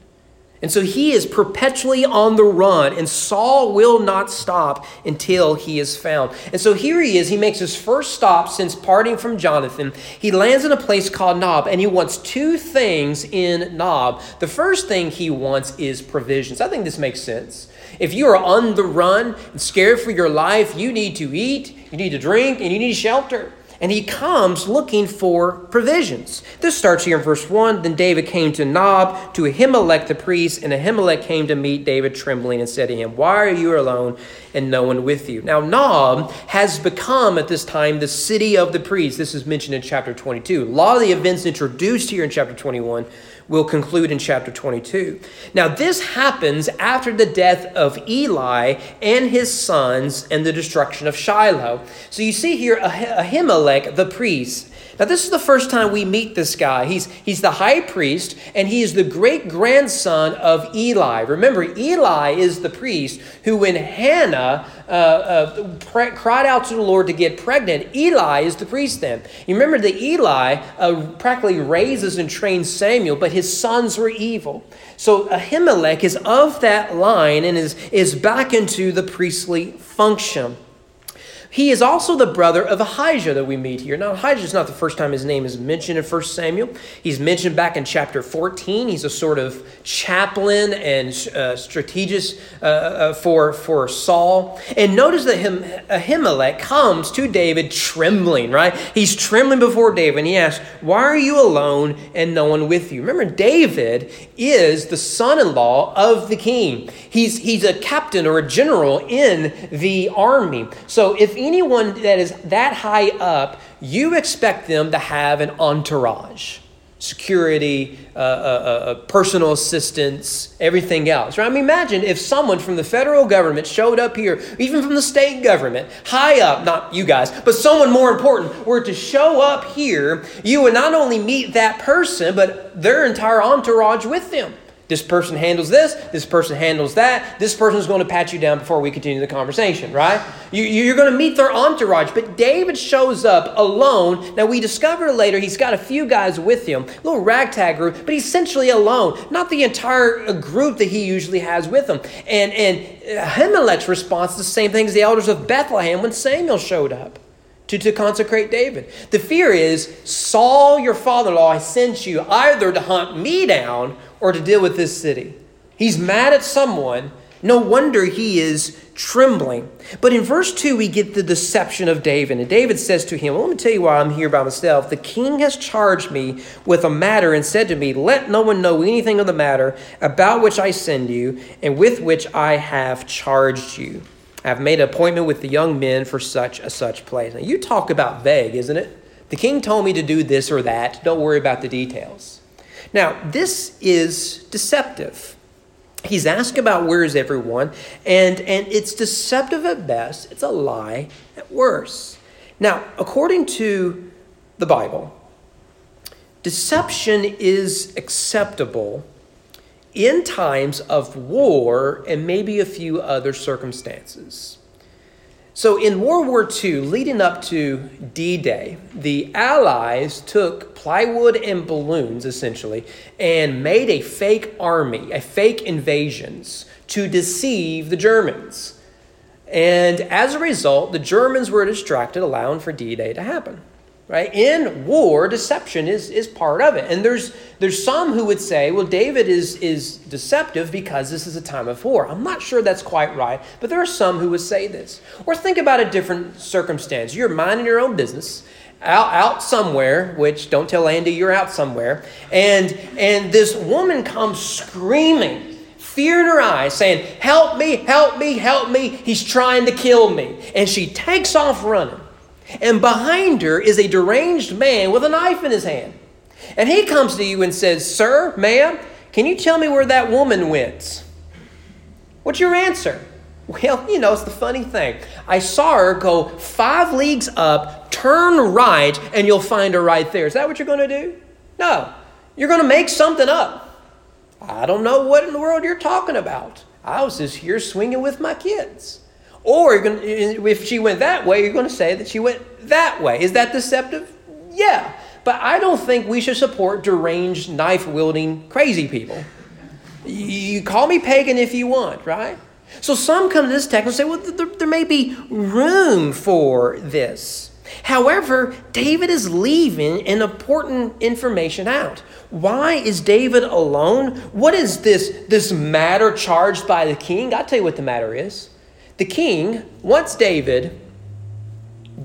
And 0.64 0.72
so 0.72 0.80
he 0.80 1.12
is 1.12 1.26
perpetually 1.26 2.06
on 2.06 2.36
the 2.36 2.42
run, 2.42 2.94
and 2.94 3.06
Saul 3.06 3.74
will 3.74 3.98
not 3.98 4.30
stop 4.30 4.86
until 5.04 5.56
he 5.56 5.78
is 5.78 5.94
found. 5.94 6.34
And 6.52 6.58
so 6.58 6.72
here 6.72 7.02
he 7.02 7.18
is. 7.18 7.28
He 7.28 7.36
makes 7.36 7.58
his 7.58 7.76
first 7.76 8.14
stop 8.14 8.48
since 8.48 8.74
parting 8.74 9.18
from 9.18 9.36
Jonathan. 9.36 9.92
He 10.18 10.30
lands 10.30 10.64
in 10.64 10.72
a 10.72 10.76
place 10.78 11.10
called 11.10 11.36
Nob, 11.36 11.68
and 11.68 11.82
he 11.82 11.86
wants 11.86 12.16
two 12.16 12.56
things 12.56 13.24
in 13.24 13.76
Nob. 13.76 14.22
The 14.40 14.48
first 14.48 14.88
thing 14.88 15.10
he 15.10 15.28
wants 15.28 15.78
is 15.78 16.00
provisions. 16.00 16.62
I 16.62 16.68
think 16.68 16.84
this 16.84 16.96
makes 16.96 17.20
sense. 17.20 17.70
If 18.00 18.14
you 18.14 18.26
are 18.28 18.38
on 18.38 18.74
the 18.74 18.84
run 18.84 19.36
and 19.50 19.60
scared 19.60 20.00
for 20.00 20.12
your 20.12 20.30
life, 20.30 20.74
you 20.78 20.92
need 20.92 21.16
to 21.16 21.36
eat, 21.36 21.76
you 21.92 21.98
need 21.98 22.08
to 22.12 22.18
drink, 22.18 22.62
and 22.62 22.72
you 22.72 22.78
need 22.78 22.94
shelter 22.94 23.52
and 23.84 23.92
he 23.92 24.02
comes 24.02 24.66
looking 24.66 25.06
for 25.06 25.52
provisions. 25.66 26.42
This 26.62 26.74
starts 26.74 27.04
here 27.04 27.18
in 27.18 27.22
verse 27.22 27.50
1. 27.50 27.82
Then 27.82 27.94
David 27.94 28.26
came 28.26 28.50
to 28.54 28.64
Nob, 28.64 29.34
to 29.34 29.42
Ahimelech 29.42 30.06
the 30.06 30.14
priest, 30.14 30.62
and 30.62 30.72
Ahimelech 30.72 31.20
came 31.20 31.46
to 31.48 31.54
meet 31.54 31.84
David 31.84 32.14
trembling 32.14 32.60
and 32.60 32.68
said 32.68 32.88
to 32.88 32.96
him, 32.96 33.14
Why 33.14 33.36
are 33.36 33.50
you 33.50 33.78
alone 33.78 34.16
and 34.54 34.70
no 34.70 34.84
one 34.84 35.04
with 35.04 35.28
you? 35.28 35.42
Now, 35.42 35.60
Nob 35.60 36.32
has 36.46 36.78
become 36.78 37.36
at 37.36 37.48
this 37.48 37.62
time 37.62 38.00
the 38.00 38.08
city 38.08 38.56
of 38.56 38.72
the 38.72 38.80
priests. 38.80 39.18
This 39.18 39.34
is 39.34 39.44
mentioned 39.44 39.74
in 39.74 39.82
chapter 39.82 40.14
22. 40.14 40.62
A 40.62 40.64
lot 40.64 40.96
of 40.96 41.02
the 41.02 41.12
events 41.12 41.44
introduced 41.44 42.08
here 42.08 42.24
in 42.24 42.30
chapter 42.30 42.54
21 42.54 43.04
will 43.48 43.64
conclude 43.64 44.10
in 44.10 44.18
chapter 44.18 44.50
22. 44.50 45.20
Now, 45.52 45.68
this 45.68 46.14
happens 46.14 46.68
after 46.78 47.12
the 47.12 47.26
death 47.26 47.66
of 47.76 47.98
Eli 48.08 48.80
and 49.02 49.30
his 49.30 49.52
sons 49.52 50.26
and 50.30 50.44
the 50.44 50.52
destruction 50.52 51.06
of 51.06 51.16
Shiloh. 51.16 51.80
So 52.10 52.22
you 52.22 52.32
see 52.32 52.56
here 52.56 52.76
Ahimelech, 52.76 53.96
the 53.96 54.06
priest, 54.06 54.70
Now, 54.98 55.06
this 55.06 55.24
is 55.24 55.30
the 55.30 55.38
first 55.38 55.70
time 55.70 55.92
we 55.92 56.04
meet 56.04 56.34
this 56.34 56.54
guy. 56.54 56.84
He's, 56.84 57.06
he's 57.06 57.40
the 57.40 57.50
high 57.50 57.80
priest, 57.80 58.36
and 58.54 58.68
he 58.68 58.82
is 58.82 58.94
the 58.94 59.02
great 59.02 59.48
grandson 59.48 60.34
of 60.34 60.74
Eli. 60.74 61.22
Remember, 61.22 61.62
Eli 61.62 62.30
is 62.30 62.60
the 62.60 62.70
priest 62.70 63.20
who, 63.42 63.56
when 63.56 63.74
Hannah 63.74 64.66
uh, 64.88 64.90
uh, 64.90 65.76
pre- 65.78 66.10
cried 66.10 66.46
out 66.46 66.64
to 66.66 66.74
the 66.74 66.82
Lord 66.82 67.08
to 67.08 67.12
get 67.12 67.38
pregnant, 67.38 67.94
Eli 67.96 68.40
is 68.40 68.56
the 68.56 68.66
priest 68.66 69.00
then. 69.00 69.22
You 69.46 69.54
remember 69.54 69.78
that 69.78 69.96
Eli 69.96 70.62
uh, 70.78 71.12
practically 71.18 71.58
raises 71.58 72.18
and 72.18 72.30
trains 72.30 72.70
Samuel, 72.70 73.16
but 73.16 73.32
his 73.32 73.58
sons 73.58 73.98
were 73.98 74.10
evil. 74.10 74.64
So 74.96 75.28
Ahimelech 75.28 76.04
is 76.04 76.16
of 76.16 76.60
that 76.60 76.94
line 76.94 77.44
and 77.44 77.58
is, 77.58 77.74
is 77.90 78.14
back 78.14 78.52
into 78.52 78.92
the 78.92 79.02
priestly 79.02 79.72
function. 79.72 80.56
He 81.50 81.70
is 81.70 81.82
also 81.82 82.16
the 82.16 82.26
brother 82.26 82.66
of 82.66 82.80
Ahijah 82.80 83.34
that 83.34 83.44
we 83.44 83.56
meet 83.56 83.80
here. 83.80 83.96
Now, 83.96 84.12
Ahijah 84.12 84.42
is 84.42 84.54
not 84.54 84.66
the 84.66 84.72
first 84.72 84.98
time 84.98 85.12
his 85.12 85.24
name 85.24 85.44
is 85.44 85.58
mentioned 85.58 85.98
in 85.98 86.04
1 86.04 86.22
Samuel. 86.22 86.70
He's 87.02 87.20
mentioned 87.20 87.56
back 87.56 87.76
in 87.76 87.84
chapter 87.84 88.22
14. 88.22 88.88
He's 88.88 89.04
a 89.04 89.10
sort 89.10 89.38
of 89.38 89.66
chaplain 89.84 90.74
and 90.74 91.08
uh, 91.34 91.56
strategist 91.56 92.40
uh, 92.62 92.64
uh, 92.64 93.14
for, 93.14 93.52
for 93.52 93.88
Saul. 93.88 94.60
And 94.76 94.96
notice 94.96 95.24
that 95.24 95.38
him, 95.38 95.58
Ahimelech 95.88 96.58
comes 96.58 97.10
to 97.12 97.28
David 97.28 97.70
trembling, 97.70 98.50
right? 98.50 98.74
He's 98.94 99.14
trembling 99.14 99.60
before 99.60 99.94
David, 99.94 100.18
and 100.18 100.26
he 100.26 100.36
asks, 100.36 100.64
Why 100.80 101.02
are 101.02 101.16
you 101.16 101.40
alone 101.40 101.96
and 102.14 102.34
no 102.34 102.46
one 102.46 102.68
with 102.68 102.92
you? 102.92 103.02
Remember, 103.02 103.24
David 103.24 104.10
is 104.36 104.86
the 104.86 104.96
son 104.96 105.38
in 105.38 105.54
law 105.54 105.94
of 105.94 106.28
the 106.28 106.36
king, 106.36 106.90
he's, 107.10 107.38
he's 107.38 107.64
a 107.64 107.74
captain 107.74 108.26
or 108.26 108.38
a 108.38 108.46
general 108.46 108.98
in 109.08 109.52
the 109.70 110.08
army. 110.10 110.66
So 110.86 111.14
if 111.14 111.36
anyone 111.44 112.00
that 112.02 112.18
is 112.18 112.32
that 112.44 112.74
high 112.74 113.10
up, 113.10 113.60
you 113.80 114.16
expect 114.16 114.66
them 114.68 114.90
to 114.90 114.98
have 114.98 115.40
an 115.40 115.50
entourage 115.58 116.58
security, 117.04 117.98
uh, 118.16 118.18
uh, 118.18 118.22
uh, 118.22 118.24
uh, 118.24 118.94
personal 119.06 119.52
assistance, 119.52 120.56
everything 120.58 121.08
else. 121.08 121.36
Right? 121.36 121.46
I 121.46 121.50
mean, 121.50 121.64
imagine 121.64 122.02
if 122.02 122.18
someone 122.18 122.58
from 122.58 122.76
the 122.76 122.84
federal 122.84 123.26
government 123.26 123.66
showed 123.66 124.00
up 124.00 124.16
here, 124.16 124.40
even 124.58 124.82
from 124.82 124.94
the 124.94 125.02
state 125.02 125.42
government, 125.42 125.88
high 126.06 126.40
up, 126.40 126.64
not 126.64 126.94
you 126.94 127.04
guys, 127.04 127.30
but 127.42 127.54
someone 127.54 127.92
more 127.92 128.10
important, 128.10 128.66
were 128.66 128.80
to 128.80 128.94
show 128.94 129.40
up 129.40 129.64
here, 129.72 130.24
you 130.42 130.62
would 130.62 130.74
not 130.74 130.94
only 130.94 131.18
meet 131.18 131.52
that 131.52 131.78
person, 131.80 132.34
but 132.34 132.80
their 132.80 133.04
entire 133.04 133.42
entourage 133.42 134.06
with 134.06 134.30
them. 134.30 134.54
This 134.86 135.02
person 135.02 135.36
handles 135.36 135.70
this, 135.70 135.94
this 136.12 136.26
person 136.26 136.56
handles 136.56 136.94
that, 136.94 137.38
this 137.38 137.54
person 137.54 137.80
is 137.80 137.86
going 137.86 138.00
to 138.00 138.04
pat 138.04 138.34
you 138.34 138.38
down 138.38 138.58
before 138.58 138.80
we 138.80 138.90
continue 138.90 139.18
the 139.18 139.26
conversation, 139.26 139.92
right? 139.92 140.20
You, 140.52 140.92
are 140.92 140.96
going 140.96 141.10
to 141.10 141.16
meet 141.16 141.36
their 141.36 141.50
entourage, 141.50 142.10
but 142.12 142.36
David 142.36 142.76
shows 142.76 143.24
up 143.24 143.56
alone. 143.56 144.34
Now, 144.34 144.44
we 144.44 144.60
discover 144.60 145.10
later 145.10 145.38
he's 145.38 145.56
got 145.56 145.72
a 145.72 145.78
few 145.78 146.06
guys 146.06 146.38
with 146.38 146.66
him, 146.66 146.84
a 146.84 147.02
little 147.02 147.22
ragtag 147.22 147.78
group, 147.78 147.96
but 148.04 148.14
essentially 148.14 148.68
alone, 148.68 149.18
not 149.30 149.48
the 149.48 149.64
entire 149.64 150.20
uh, 150.20 150.32
group 150.32 150.76
that 150.78 150.88
he 150.88 151.06
usually 151.06 151.40
has 151.40 151.66
with 151.66 151.88
him. 151.88 152.00
And, 152.26 152.52
and 152.52 153.02
Ahimelech's 153.18 153.88
response 153.88 154.32
is 154.32 154.38
the 154.38 154.44
same 154.44 154.70
thing 154.70 154.86
as 154.86 154.92
the 154.92 155.02
elders 155.02 155.28
of 155.28 155.48
Bethlehem 155.48 156.02
when 156.02 156.12
Samuel 156.12 156.58
showed 156.58 156.92
up 156.92 157.18
to, 157.68 157.78
to 157.78 157.92
consecrate 157.92 158.50
David. 158.50 158.90
The 159.10 159.18
fear 159.18 159.50
is 159.50 159.94
Saul, 160.04 160.78
your 160.78 160.94
father 160.94 161.30
in 161.30 161.36
law, 161.36 161.48
I 161.48 161.58
sent 161.58 162.06
you 162.06 162.20
either 162.22 162.72
to 162.72 162.80
hunt 162.80 163.18
me 163.18 163.46
down 163.46 163.96
or 164.20 164.32
to 164.32 164.40
deal 164.40 164.60
with 164.60 164.76
this 164.76 165.00
city. 165.00 165.34
He's 165.76 165.98
mad 165.98 166.32
at 166.32 166.44
someone. 166.44 167.10
No 167.42 167.58
wonder 167.58 168.06
he 168.06 168.40
is 168.40 168.80
trembling. 168.94 169.70
But 170.00 170.14
in 170.14 170.22
verse 170.22 170.54
2, 170.54 170.76
we 170.76 170.88
get 170.88 171.12
the 171.12 171.22
deception 171.22 171.88
of 171.88 172.02
David. 172.02 172.38
And 172.38 172.48
David 172.48 172.78
says 172.78 173.04
to 173.06 173.18
him, 173.18 173.34
well, 173.34 173.42
Let 173.42 173.50
me 173.50 173.56
tell 173.56 173.72
you 173.72 173.82
why 173.82 173.98
I'm 173.98 174.10
here 174.10 174.30
by 174.30 174.42
myself. 174.42 174.88
The 174.88 174.96
king 174.96 175.40
has 175.40 175.56
charged 175.56 176.10
me 176.10 176.42
with 176.64 176.84
a 176.84 176.90
matter 176.90 177.34
and 177.34 177.44
said 177.44 177.68
to 177.68 177.76
me, 177.76 177.92
Let 177.92 178.30
no 178.30 178.40
one 178.40 178.62
know 178.62 178.82
anything 178.82 179.20
of 179.20 179.26
the 179.26 179.34
matter 179.34 179.76
about 180.00 180.42
which 180.42 180.58
I 180.58 180.70
send 180.70 181.10
you 181.10 181.40
and 181.62 181.76
with 181.76 182.00
which 182.00 182.32
I 182.32 182.56
have 182.56 183.06
charged 183.06 183.76
you. 183.76 184.00
I 184.44 184.48
have 184.48 184.60
made 184.60 184.78
an 184.78 184.88
appointment 184.88 185.26
with 185.26 185.40
the 185.40 185.48
young 185.48 185.78
men 185.78 186.04
for 186.04 186.20
such 186.20 186.60
a 186.60 186.68
such 186.68 187.06
place. 187.06 187.32
Now, 187.32 187.40
you 187.40 187.58
talk 187.58 187.88
about 187.88 188.22
vague, 188.22 188.54
isn't 188.54 188.76
it? 188.76 188.98
The 189.30 189.36
king 189.36 189.62
told 189.62 189.86
me 189.86 189.94
to 189.94 190.02
do 190.02 190.22
this 190.22 190.50
or 190.50 190.60
that. 190.62 191.02
Don't 191.02 191.20
worry 191.20 191.38
about 191.38 191.62
the 191.62 191.68
details. 191.68 192.42
Now, 192.92 193.18
this 193.24 193.78
is 193.80 194.44
deceptive. 194.50 195.34
He's 196.04 196.26
asked 196.26 196.58
about 196.58 196.86
where 196.86 197.02
is 197.02 197.16
everyone, 197.16 197.72
and, 198.04 198.38
and 198.42 198.68
it's 198.68 198.94
deceptive 198.94 199.64
at 199.64 199.86
best, 199.86 200.30
it's 200.30 200.42
a 200.42 200.48
lie 200.48 201.08
at 201.34 201.50
worst. 201.50 202.18
Now, 202.60 202.84
according 202.98 203.46
to 203.46 204.12
the 204.58 204.66
Bible, 204.66 205.18
deception 206.42 207.24
is 207.24 207.94
acceptable 207.96 209.04
in 209.94 210.24
times 210.24 210.80
of 210.80 211.16
war 211.16 212.04
and 212.08 212.26
maybe 212.26 212.60
a 212.60 212.64
few 212.66 213.00
other 213.00 213.32
circumstances. 213.32 214.58
So, 215.56 215.80
in 215.80 216.00
World 216.00 216.26
War 216.26 216.48
II, 216.64 216.80
leading 216.80 217.20
up 217.20 217.40
to 217.42 217.88
D 218.12 218.36
Day, 218.36 218.76
the 218.92 219.32
Allies 219.36 220.20
took 220.20 220.74
plywood 220.74 221.36
and 221.36 221.64
balloons, 221.64 222.24
essentially, 222.24 222.84
and 223.20 223.62
made 223.62 223.88
a 223.88 224.00
fake 224.00 224.56
army, 224.58 225.12
a 225.12 225.20
fake 225.20 225.62
invasions 225.62 226.66
to 226.88 227.06
deceive 227.06 227.88
the 227.88 227.96
Germans. 227.96 228.80
And 229.46 230.00
as 230.00 230.34
a 230.34 230.40
result, 230.40 230.90
the 230.90 230.98
Germans 230.98 231.52
were 231.52 231.64
distracted, 231.64 232.24
allowing 232.24 232.58
for 232.58 232.72
D 232.72 232.96
Day 232.96 233.12
to 233.12 233.22
happen 233.22 233.60
right? 234.06 234.32
In 234.34 234.86
war 234.86 235.28
deception 235.28 235.88
is, 235.88 236.10
is 236.10 236.26
part 236.26 236.60
of 236.60 236.76
it. 236.76 236.90
And 236.90 237.04
there's 237.04 237.34
there's 237.58 237.82
some 237.82 238.12
who 238.12 238.24
would 238.26 238.40
say 238.40 238.70
well 238.70 238.86
david 238.86 239.28
is 239.28 239.56
is 239.56 239.96
deceptive 239.96 240.70
because 240.70 241.10
this 241.10 241.26
is 241.26 241.36
a 241.36 241.40
time 241.40 241.68
of 241.68 241.84
war. 241.84 242.06
I'm 242.08 242.22
not 242.22 242.42
sure 242.42 242.62
that's 242.62 242.82
quite 242.82 243.16
right 243.16 243.40
but 243.60 243.70
there 243.70 243.80
are 243.80 243.86
some 243.86 244.18
who 244.18 244.30
would 244.30 244.40
say 244.40 244.66
this. 244.66 245.00
Or 245.26 245.34
think 245.34 245.58
about 245.58 245.80
a 245.80 245.90
different 245.90 246.38
circumstance. 246.38 247.14
You're 247.14 247.28
minding 247.28 247.66
your 247.66 247.80
own 247.80 247.96
business 247.96 248.46
out, 248.82 249.12
out 249.14 249.42
somewhere 249.42 250.14
which 250.16 250.50
don't 250.50 250.68
tell 250.68 250.88
andy 250.88 251.10
you're 251.10 251.32
out 251.32 251.50
somewhere 251.50 252.04
and 252.30 252.72
and 252.98 253.32
this 253.32 253.56
woman 253.56 254.04
comes 254.04 254.38
screaming 254.38 255.54
fear 255.78 256.20
in 256.20 256.26
her 256.26 256.40
eyes 256.40 256.74
saying 256.74 257.06
help 257.20 257.56
me 257.56 257.76
help 257.76 258.18
me 258.18 258.36
help 258.36 258.68
me. 258.68 258.88
He's 258.88 259.24
trying 259.24 259.64
to 259.64 259.72
kill 259.72 260.10
me. 260.10 260.38
And 260.54 260.68
she 260.68 260.88
takes 260.88 261.34
off 261.34 261.64
running 261.64 262.03
and 262.60 262.80
behind 262.80 263.42
her 263.42 263.60
is 263.60 263.78
a 263.78 263.88
deranged 263.88 264.56
man 264.56 264.90
with 264.92 265.04
a 265.04 265.08
knife 265.08 265.44
in 265.44 265.50
his 265.50 265.64
hand. 265.64 265.94
And 266.56 266.68
he 266.68 266.84
comes 266.84 267.16
to 267.16 267.24
you 267.24 267.42
and 267.42 267.54
says, 267.54 267.94
Sir, 267.94 268.34
ma'am, 268.36 268.78
can 269.12 269.26
you 269.26 269.36
tell 269.36 269.58
me 269.58 269.68
where 269.68 269.86
that 269.86 270.10
woman 270.10 270.48
went? 270.48 271.04
What's 272.22 272.40
your 272.40 272.54
answer? 272.54 273.04
Well, 273.46 273.84
you 273.90 273.98
know, 273.98 274.14
it's 274.14 274.22
the 274.22 274.30
funny 274.30 274.64
thing. 274.64 274.96
I 275.28 275.38
saw 275.38 275.76
her 275.76 275.92
go 275.92 276.28
five 276.28 276.94
leagues 276.94 277.28
up, 277.36 277.90
turn 277.90 278.38
right, 278.54 278.98
and 279.14 279.26
you'll 279.26 279.38
find 279.38 279.74
her 279.74 279.82
right 279.82 280.10
there. 280.10 280.26
Is 280.26 280.32
that 280.32 280.48
what 280.48 280.58
you're 280.58 280.64
going 280.64 280.78
to 280.78 280.88
do? 280.88 281.20
No. 281.58 281.92
You're 282.36 282.48
going 282.48 282.62
to 282.62 282.66
make 282.66 282.88
something 282.88 283.28
up. 283.28 283.82
I 284.40 284.64
don't 284.64 284.82
know 284.82 285.04
what 285.04 285.24
in 285.24 285.34
the 285.34 285.38
world 285.38 285.62
you're 285.62 285.78
talking 285.78 286.16
about. 286.16 286.64
I 286.82 287.04
was 287.04 287.18
just 287.18 287.36
here 287.36 287.60
swinging 287.60 288.00
with 288.00 288.18
my 288.18 288.32
kids. 288.32 289.00
Or 289.44 289.78
gonna, 289.78 290.00
if 290.00 290.64
she 290.64 290.78
went 290.78 290.98
that 291.00 291.26
way, 291.26 291.44
you're 291.44 291.52
going 291.52 291.68
to 291.68 291.74
say 291.74 291.94
that 291.94 292.08
she 292.08 292.18
went 292.18 292.40
that 292.68 293.02
way. 293.02 293.20
Is 293.20 293.32
that 293.32 293.52
deceptive? 293.52 294.10
Yeah. 294.50 294.92
But 295.22 295.36
I 295.40 295.58
don't 295.58 295.78
think 295.78 296.08
we 296.08 296.20
should 296.20 296.36
support 296.36 296.82
deranged, 296.82 297.50
knife 297.50 297.86
wielding, 297.86 298.48
crazy 298.48 298.88
people. 298.88 299.22
You 300.04 300.62
call 300.62 300.86
me 300.86 300.98
pagan 300.98 301.38
if 301.38 301.54
you 301.54 301.66
want, 301.66 302.04
right? 302.06 302.38
So 302.80 302.94
some 302.94 303.30
come 303.30 303.46
to 303.46 303.52
this 303.52 303.66
text 303.66 303.86
and 303.86 303.94
say, 303.94 304.04
well, 304.04 304.18
there, 304.18 304.46
there 304.46 304.68
may 304.68 304.84
be 304.84 305.16
room 305.30 306.12
for 306.12 306.78
this. 306.80 307.50
However, 307.84 308.54
David 308.72 309.10
is 309.10 309.30
leaving 309.30 310.06
an 310.06 310.22
important 310.22 311.02
information 311.02 311.68
out. 311.68 312.00
Why 312.30 312.74
is 312.74 313.00
David 313.00 313.42
alone? 313.42 314.16
What 314.32 314.54
is 314.54 314.80
this, 314.80 315.24
this 315.28 315.52
matter 315.52 316.12
charged 316.12 316.66
by 316.66 316.84
the 316.84 316.94
king? 316.94 317.32
I'll 317.32 317.44
tell 317.44 317.58
you 317.58 317.64
what 317.64 317.76
the 317.76 317.82
matter 317.82 318.14
is 318.14 318.50
the 318.96 319.04
king 319.04 319.62
wants 319.82 320.14
David 320.16 320.80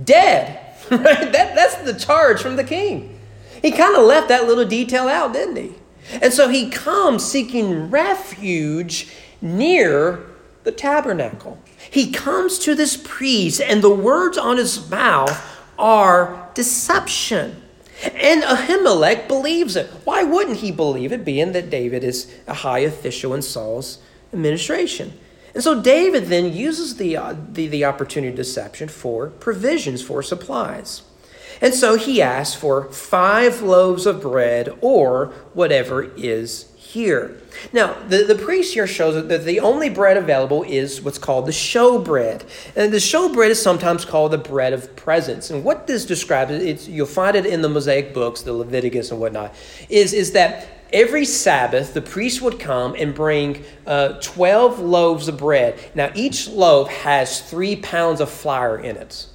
dead. 0.04 0.66
Right? 0.90 1.32
That, 1.32 1.54
that's 1.54 1.76
the 1.84 1.94
charge 1.94 2.42
from 2.42 2.56
the 2.56 2.64
king. 2.64 3.20
He 3.62 3.70
kind 3.70 3.96
of 3.96 4.06
left 4.06 4.30
that 4.30 4.48
little 4.48 4.66
detail 4.66 5.08
out, 5.08 5.34
didn't 5.34 5.58
he? 5.58 5.76
And 6.20 6.34
so 6.34 6.50
he 6.50 6.72
comes 6.72 7.24
seeking 7.24 7.92
refuge 7.92 9.08
near 9.40 10.26
the 10.64 10.72
tabernacle. 10.72 11.60
He 11.92 12.12
comes 12.12 12.58
to 12.60 12.74
this 12.74 12.98
priest, 12.98 13.62
and 13.62 13.84
the 13.84 13.94
words 13.94 14.36
on 14.36 14.58
his 14.58 14.90
mouth 14.90 15.62
are 15.78 16.50
deception. 16.56 17.62
And 18.02 18.44
Ahimelech 18.44 19.28
believes 19.28 19.76
it. 19.76 19.88
Why 20.06 20.24
wouldn't 20.24 20.58
he 20.58 20.72
believe 20.72 21.12
it, 21.12 21.26
being 21.26 21.52
that 21.52 21.70
David 21.70 22.04
is 22.04 22.34
a 22.48 22.54
high 22.54 22.80
official 22.80 23.34
in 23.34 23.42
Saul's 23.42 24.00
administration? 24.34 25.14
And 25.54 25.64
so 25.64 25.82
David 25.82 26.26
then 26.26 26.54
uses 26.54 26.98
the, 26.98 27.18
uh, 27.18 27.36
the, 27.52 27.68
the 27.68 27.86
opportunity 27.86 28.30
of 28.30 28.36
deception 28.36 28.88
for 28.88 29.28
provisions, 29.28 30.02
for 30.02 30.22
supplies. 30.22 31.04
And 31.62 31.74
so 31.74 31.98
he 31.98 32.22
asks 32.22 32.56
for 32.56 32.86
five 32.92 33.62
loaves 33.62 34.06
of 34.06 34.22
bread 34.22 34.78
or 34.82 35.28
whatever 35.54 36.04
is 36.16 36.72
here. 36.76 37.38
Now, 37.72 37.96
the, 38.08 38.24
the 38.24 38.36
priest 38.36 38.74
here 38.74 38.88
shows 38.88 39.28
that 39.28 39.46
the 39.46 39.60
only 39.60 39.90
bread 39.90 40.18
available 40.18 40.64
is 40.64 41.02
what's 41.02 41.20
called 41.20 41.46
the 41.46 41.52
show 41.52 42.00
bread. 42.00 42.46
And 42.76 42.92
the 42.92 43.00
show 43.00 43.32
bread 43.32 43.52
is 43.52 43.62
sometimes 43.62 44.06
called 44.06 44.32
the 44.32 44.38
bread 44.38 44.74
of 44.74 44.96
presence. 44.96 45.52
And 45.52 45.64
what 45.64 45.86
this 45.86 46.06
describes, 46.06 46.52
it's, 46.52 46.88
you'll 46.88 47.06
find 47.06 47.36
it 47.36 47.46
in 47.46 47.62
the 47.62 47.70
Mosaic 47.70 48.14
books, 48.14 48.42
the 48.42 48.54
Leviticus 48.54 49.12
and 49.12 49.20
whatnot, 49.20 49.54
is, 49.90 50.14
is 50.14 50.32
that 50.32 50.79
every 50.94 51.26
Sabbath, 51.26 51.94
the 51.94 52.02
priest 52.02 52.42
would 52.42 52.60
come 52.60 52.96
and 52.98 53.14
bring 53.14 53.64
uh, 53.86 54.20
12 54.22 54.80
loaves 54.80 55.28
of 55.28 55.38
bread. 55.38 55.80
Now, 55.96 56.12
each 56.16 56.48
loaf 56.48 56.90
has 56.90 57.42
three 57.42 57.76
pounds 57.76 58.22
of 58.22 58.30
flour 58.30 58.78
in 58.78 58.98
it. 58.98 59.28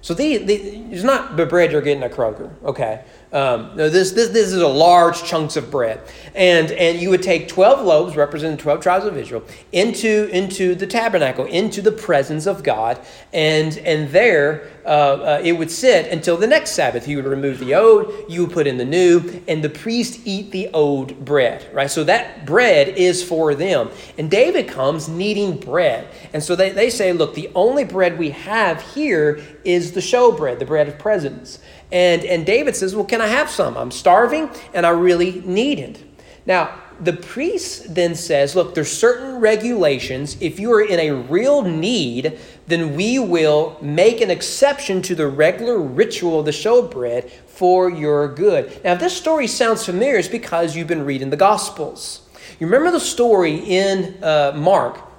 So 0.00 0.14
the, 0.14 0.38
the, 0.38 0.54
it's 0.54 1.04
not 1.04 1.36
the 1.36 1.46
bread 1.46 1.70
you're 1.70 1.80
getting 1.80 2.02
at 2.02 2.12
Kroger, 2.12 2.50
okay? 2.64 3.04
Um, 3.32 3.70
no, 3.76 3.88
this, 3.88 4.12
this, 4.12 4.28
this 4.28 4.52
is 4.52 4.60
a 4.60 4.68
large 4.68 5.24
chunks 5.24 5.56
of 5.56 5.70
bread. 5.70 6.02
And, 6.34 6.70
and 6.72 7.00
you 7.00 7.08
would 7.10 7.22
take 7.22 7.48
12 7.48 7.84
loaves, 7.84 8.14
representing 8.14 8.58
12 8.58 8.80
tribes 8.80 9.04
of 9.06 9.16
Israel, 9.16 9.42
into, 9.72 10.28
into 10.30 10.74
the 10.74 10.86
tabernacle, 10.86 11.46
into 11.46 11.80
the 11.80 11.92
presence 11.92 12.46
of 12.46 12.62
God. 12.62 13.00
And, 13.32 13.78
and 13.78 14.10
there 14.10 14.70
uh, 14.84 14.88
uh, 14.88 15.40
it 15.44 15.52
would 15.52 15.70
sit 15.70 16.10
until 16.12 16.36
the 16.36 16.46
next 16.46 16.72
Sabbath. 16.72 17.06
You 17.06 17.16
would 17.16 17.26
remove 17.26 17.58
the 17.58 17.74
old, 17.74 18.12
you 18.28 18.44
would 18.44 18.52
put 18.52 18.66
in 18.66 18.78
the 18.78 18.84
new, 18.84 19.42
and 19.46 19.62
the 19.62 19.68
priest 19.68 20.20
eat 20.24 20.50
the 20.50 20.68
old 20.74 21.24
bread, 21.24 21.66
right? 21.72 21.90
So 21.90 22.04
that 22.04 22.44
bread 22.44 22.88
is 22.88 23.22
for 23.22 23.54
them. 23.54 23.90
And 24.18 24.30
David 24.30 24.68
comes 24.68 25.08
needing 25.08 25.56
bread. 25.56 26.08
And 26.32 26.42
so 26.42 26.56
they, 26.56 26.70
they 26.70 26.90
say, 26.90 27.12
look, 27.12 27.34
the 27.34 27.50
only 27.54 27.84
bread 27.84 28.18
we 28.18 28.30
have 28.30 28.82
here 28.92 29.40
is 29.64 29.92
the 29.92 30.00
show 30.00 30.32
bread, 30.32 30.58
the 30.58 30.66
bread 30.66 30.88
of 30.88 30.98
presence. 30.98 31.60
And, 31.92 32.24
and 32.24 32.44
David 32.46 32.74
says, 32.74 32.96
Well, 32.96 33.04
can 33.04 33.20
I 33.20 33.28
have 33.28 33.50
some? 33.50 33.76
I'm 33.76 33.90
starving 33.90 34.50
and 34.74 34.86
I 34.86 34.90
really 34.90 35.42
need 35.44 35.78
it. 35.78 36.02
Now, 36.46 36.80
the 36.98 37.12
priest 37.12 37.94
then 37.94 38.14
says, 38.14 38.56
Look, 38.56 38.74
there's 38.74 38.90
certain 38.90 39.40
regulations. 39.40 40.38
If 40.40 40.58
you 40.58 40.72
are 40.72 40.80
in 40.80 40.98
a 40.98 41.12
real 41.12 41.62
need, 41.62 42.38
then 42.66 42.96
we 42.96 43.18
will 43.18 43.76
make 43.82 44.22
an 44.22 44.30
exception 44.30 45.02
to 45.02 45.14
the 45.14 45.26
regular 45.26 45.78
ritual 45.78 46.40
of 46.40 46.46
the 46.46 46.50
showbread 46.50 47.30
for 47.46 47.90
your 47.90 48.34
good. 48.34 48.82
Now, 48.82 48.94
if 48.94 49.00
this 49.00 49.16
story 49.16 49.46
sounds 49.46 49.84
familiar, 49.84 50.16
it's 50.16 50.28
because 50.28 50.74
you've 50.74 50.88
been 50.88 51.04
reading 51.04 51.28
the 51.28 51.36
Gospels. 51.36 52.22
You 52.58 52.66
remember 52.66 52.90
the 52.90 53.00
story 53.00 53.56
in 53.56 54.22
uh, 54.22 54.52
Mark 54.54 55.11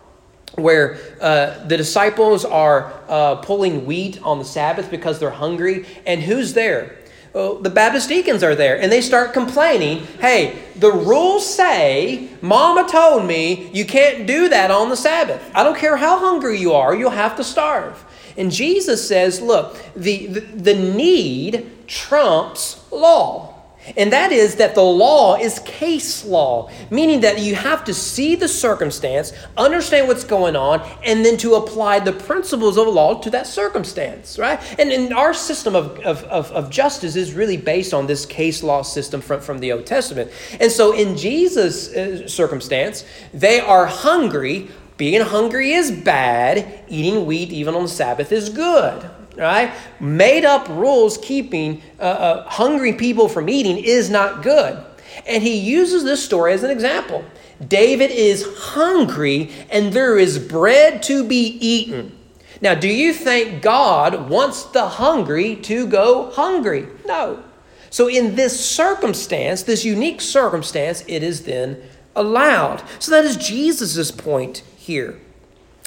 where 0.56 1.00
uh, 1.20 1.66
the 1.68 1.78
disciples 1.78 2.46
are 2.46 2.94
uh, 3.08 3.36
pulling 3.36 3.86
wheat 3.86 4.22
on 4.24 4.40
the 4.40 4.46
Sabbath 4.46 4.92
because 4.92 5.20
they're 5.20 5.30
hungry. 5.30 5.86
And 6.06 6.22
who's 6.22 6.54
there? 6.54 6.98
Well, 7.34 7.56
the 7.56 7.72
Baptist 7.72 8.10
deacons 8.10 8.44
are 8.44 8.54
there, 8.54 8.80
and 8.80 8.92
they 8.92 9.02
start 9.02 9.34
complaining 9.34 10.06
hey, 10.22 10.60
the 10.76 10.92
rules 10.92 11.52
say, 11.52 12.30
Mama 12.42 12.88
told 12.88 13.26
me 13.26 13.72
you 13.74 13.86
can't 13.86 14.28
do 14.28 14.50
that 14.50 14.70
on 14.70 14.90
the 14.90 14.96
Sabbath. 14.96 15.44
I 15.56 15.64
don't 15.64 15.78
care 15.78 15.98
how 15.98 16.20
hungry 16.20 16.60
you 16.60 16.74
are, 16.74 16.96
you'll 16.96 17.10
have 17.10 17.36
to 17.38 17.44
starve. 17.44 18.04
And 18.38 18.52
Jesus 18.52 19.08
says, 19.08 19.42
look, 19.42 19.78
the, 19.96 20.28
the, 20.28 20.40
the 20.40 20.74
need 20.76 21.88
trumps 21.88 22.84
law. 22.92 23.53
And 23.98 24.13
that 24.13 24.32
is 24.32 24.56
that 24.56 24.75
the 24.75 24.84
law 24.84 25.36
is 25.36 25.60
case 25.60 26.25
law, 26.25 26.70
meaning 26.90 27.22
that 27.22 27.40
you 27.40 27.56
have 27.56 27.84
to 27.86 27.94
see 27.94 28.36
the 28.36 28.48
circumstance, 28.48 29.34
understand 29.58 30.08
what's 30.08 30.24
going 30.24 30.56
on, 30.56 30.82
and 31.04 31.25
then 31.25 31.38
to 31.38 31.56
apply 31.56 32.00
the 32.00 32.13
principles 32.13 32.78
of 32.78 32.88
law 32.88 33.20
to 33.20 33.30
that 33.32 33.46
circumstance, 33.46 34.40
right? 34.40 34.60
And, 34.80 34.92
and 34.92 35.13
our 35.13 35.34
system 35.34 35.75
of, 35.75 36.00
of, 36.00 36.24
of, 36.25 36.52
of 36.52 36.70
justice 36.70 37.16
is 37.16 37.34
really 37.34 37.58
based 37.58 37.94
on 37.94 38.08
this 38.08 38.25
case 38.25 38.63
law 38.63 38.82
system 38.82 39.22
from, 39.22 39.42
from 39.42 39.60
the 39.60 39.72
Old 39.72 39.86
Testament. 39.86 40.32
And 40.60 40.72
so 40.72 40.94
in 40.94 41.18
Jesus' 41.18 41.94
uh, 41.94 42.28
circumstance, 42.28 43.04
they 43.34 43.60
are 43.60 43.86
hungry. 43.86 44.70
Being 44.96 45.22
hungry 45.22 45.74
is 45.74 45.92
bad, 45.92 46.86
eating 46.88 47.25
wheat 47.25 47.52
even 47.52 47.75
on 47.75 47.84
the 47.84 47.90
Sabbath 47.90 48.32
is 48.32 48.50
good 48.50 49.10
right? 49.38 49.74
Made 50.00 50.46
up 50.46 50.68
rules 50.70 51.18
keeping 51.18 51.82
uh, 52.00 52.04
uh, 52.04 52.50
hungry 52.50 52.94
people 52.94 53.28
from 53.28 53.50
eating 53.50 53.78
is 53.78 54.10
not 54.10 54.44
good. 54.44 54.84
And 55.28 55.44
he 55.44 55.58
uses 55.58 56.04
this 56.04 56.24
story 56.24 56.54
as 56.54 56.63
an 56.63 56.72
example. 56.72 57.24
David 57.68 58.12
is 58.12 58.48
hungry 58.58 59.52
and 59.70 59.94
there 59.94 60.18
is 60.18 60.40
bread 60.40 61.04
to 61.04 61.24
be 61.24 61.58
eaten. 61.60 62.18
Now, 62.62 62.75
do 62.75 62.88
you 62.88 63.13
think 63.13 63.62
God 63.62 64.30
wants 64.30 64.63
the 64.63 64.88
hungry 64.88 65.56
to 65.58 65.86
go 65.86 66.32
hungry? 66.32 66.88
No. 67.06 67.44
So, 67.90 68.08
in 68.08 68.36
this 68.36 68.60
circumstance, 68.60 69.63
this 69.63 69.86
unique 69.86 70.22
circumstance, 70.22 71.04
it 71.08 71.24
is 71.24 71.44
then 71.44 71.82
allowed. 72.16 72.82
So, 73.00 73.12
that 73.12 73.26
is 73.26 73.36
Jesus' 73.38 74.12
point 74.12 74.63
here. 74.78 75.19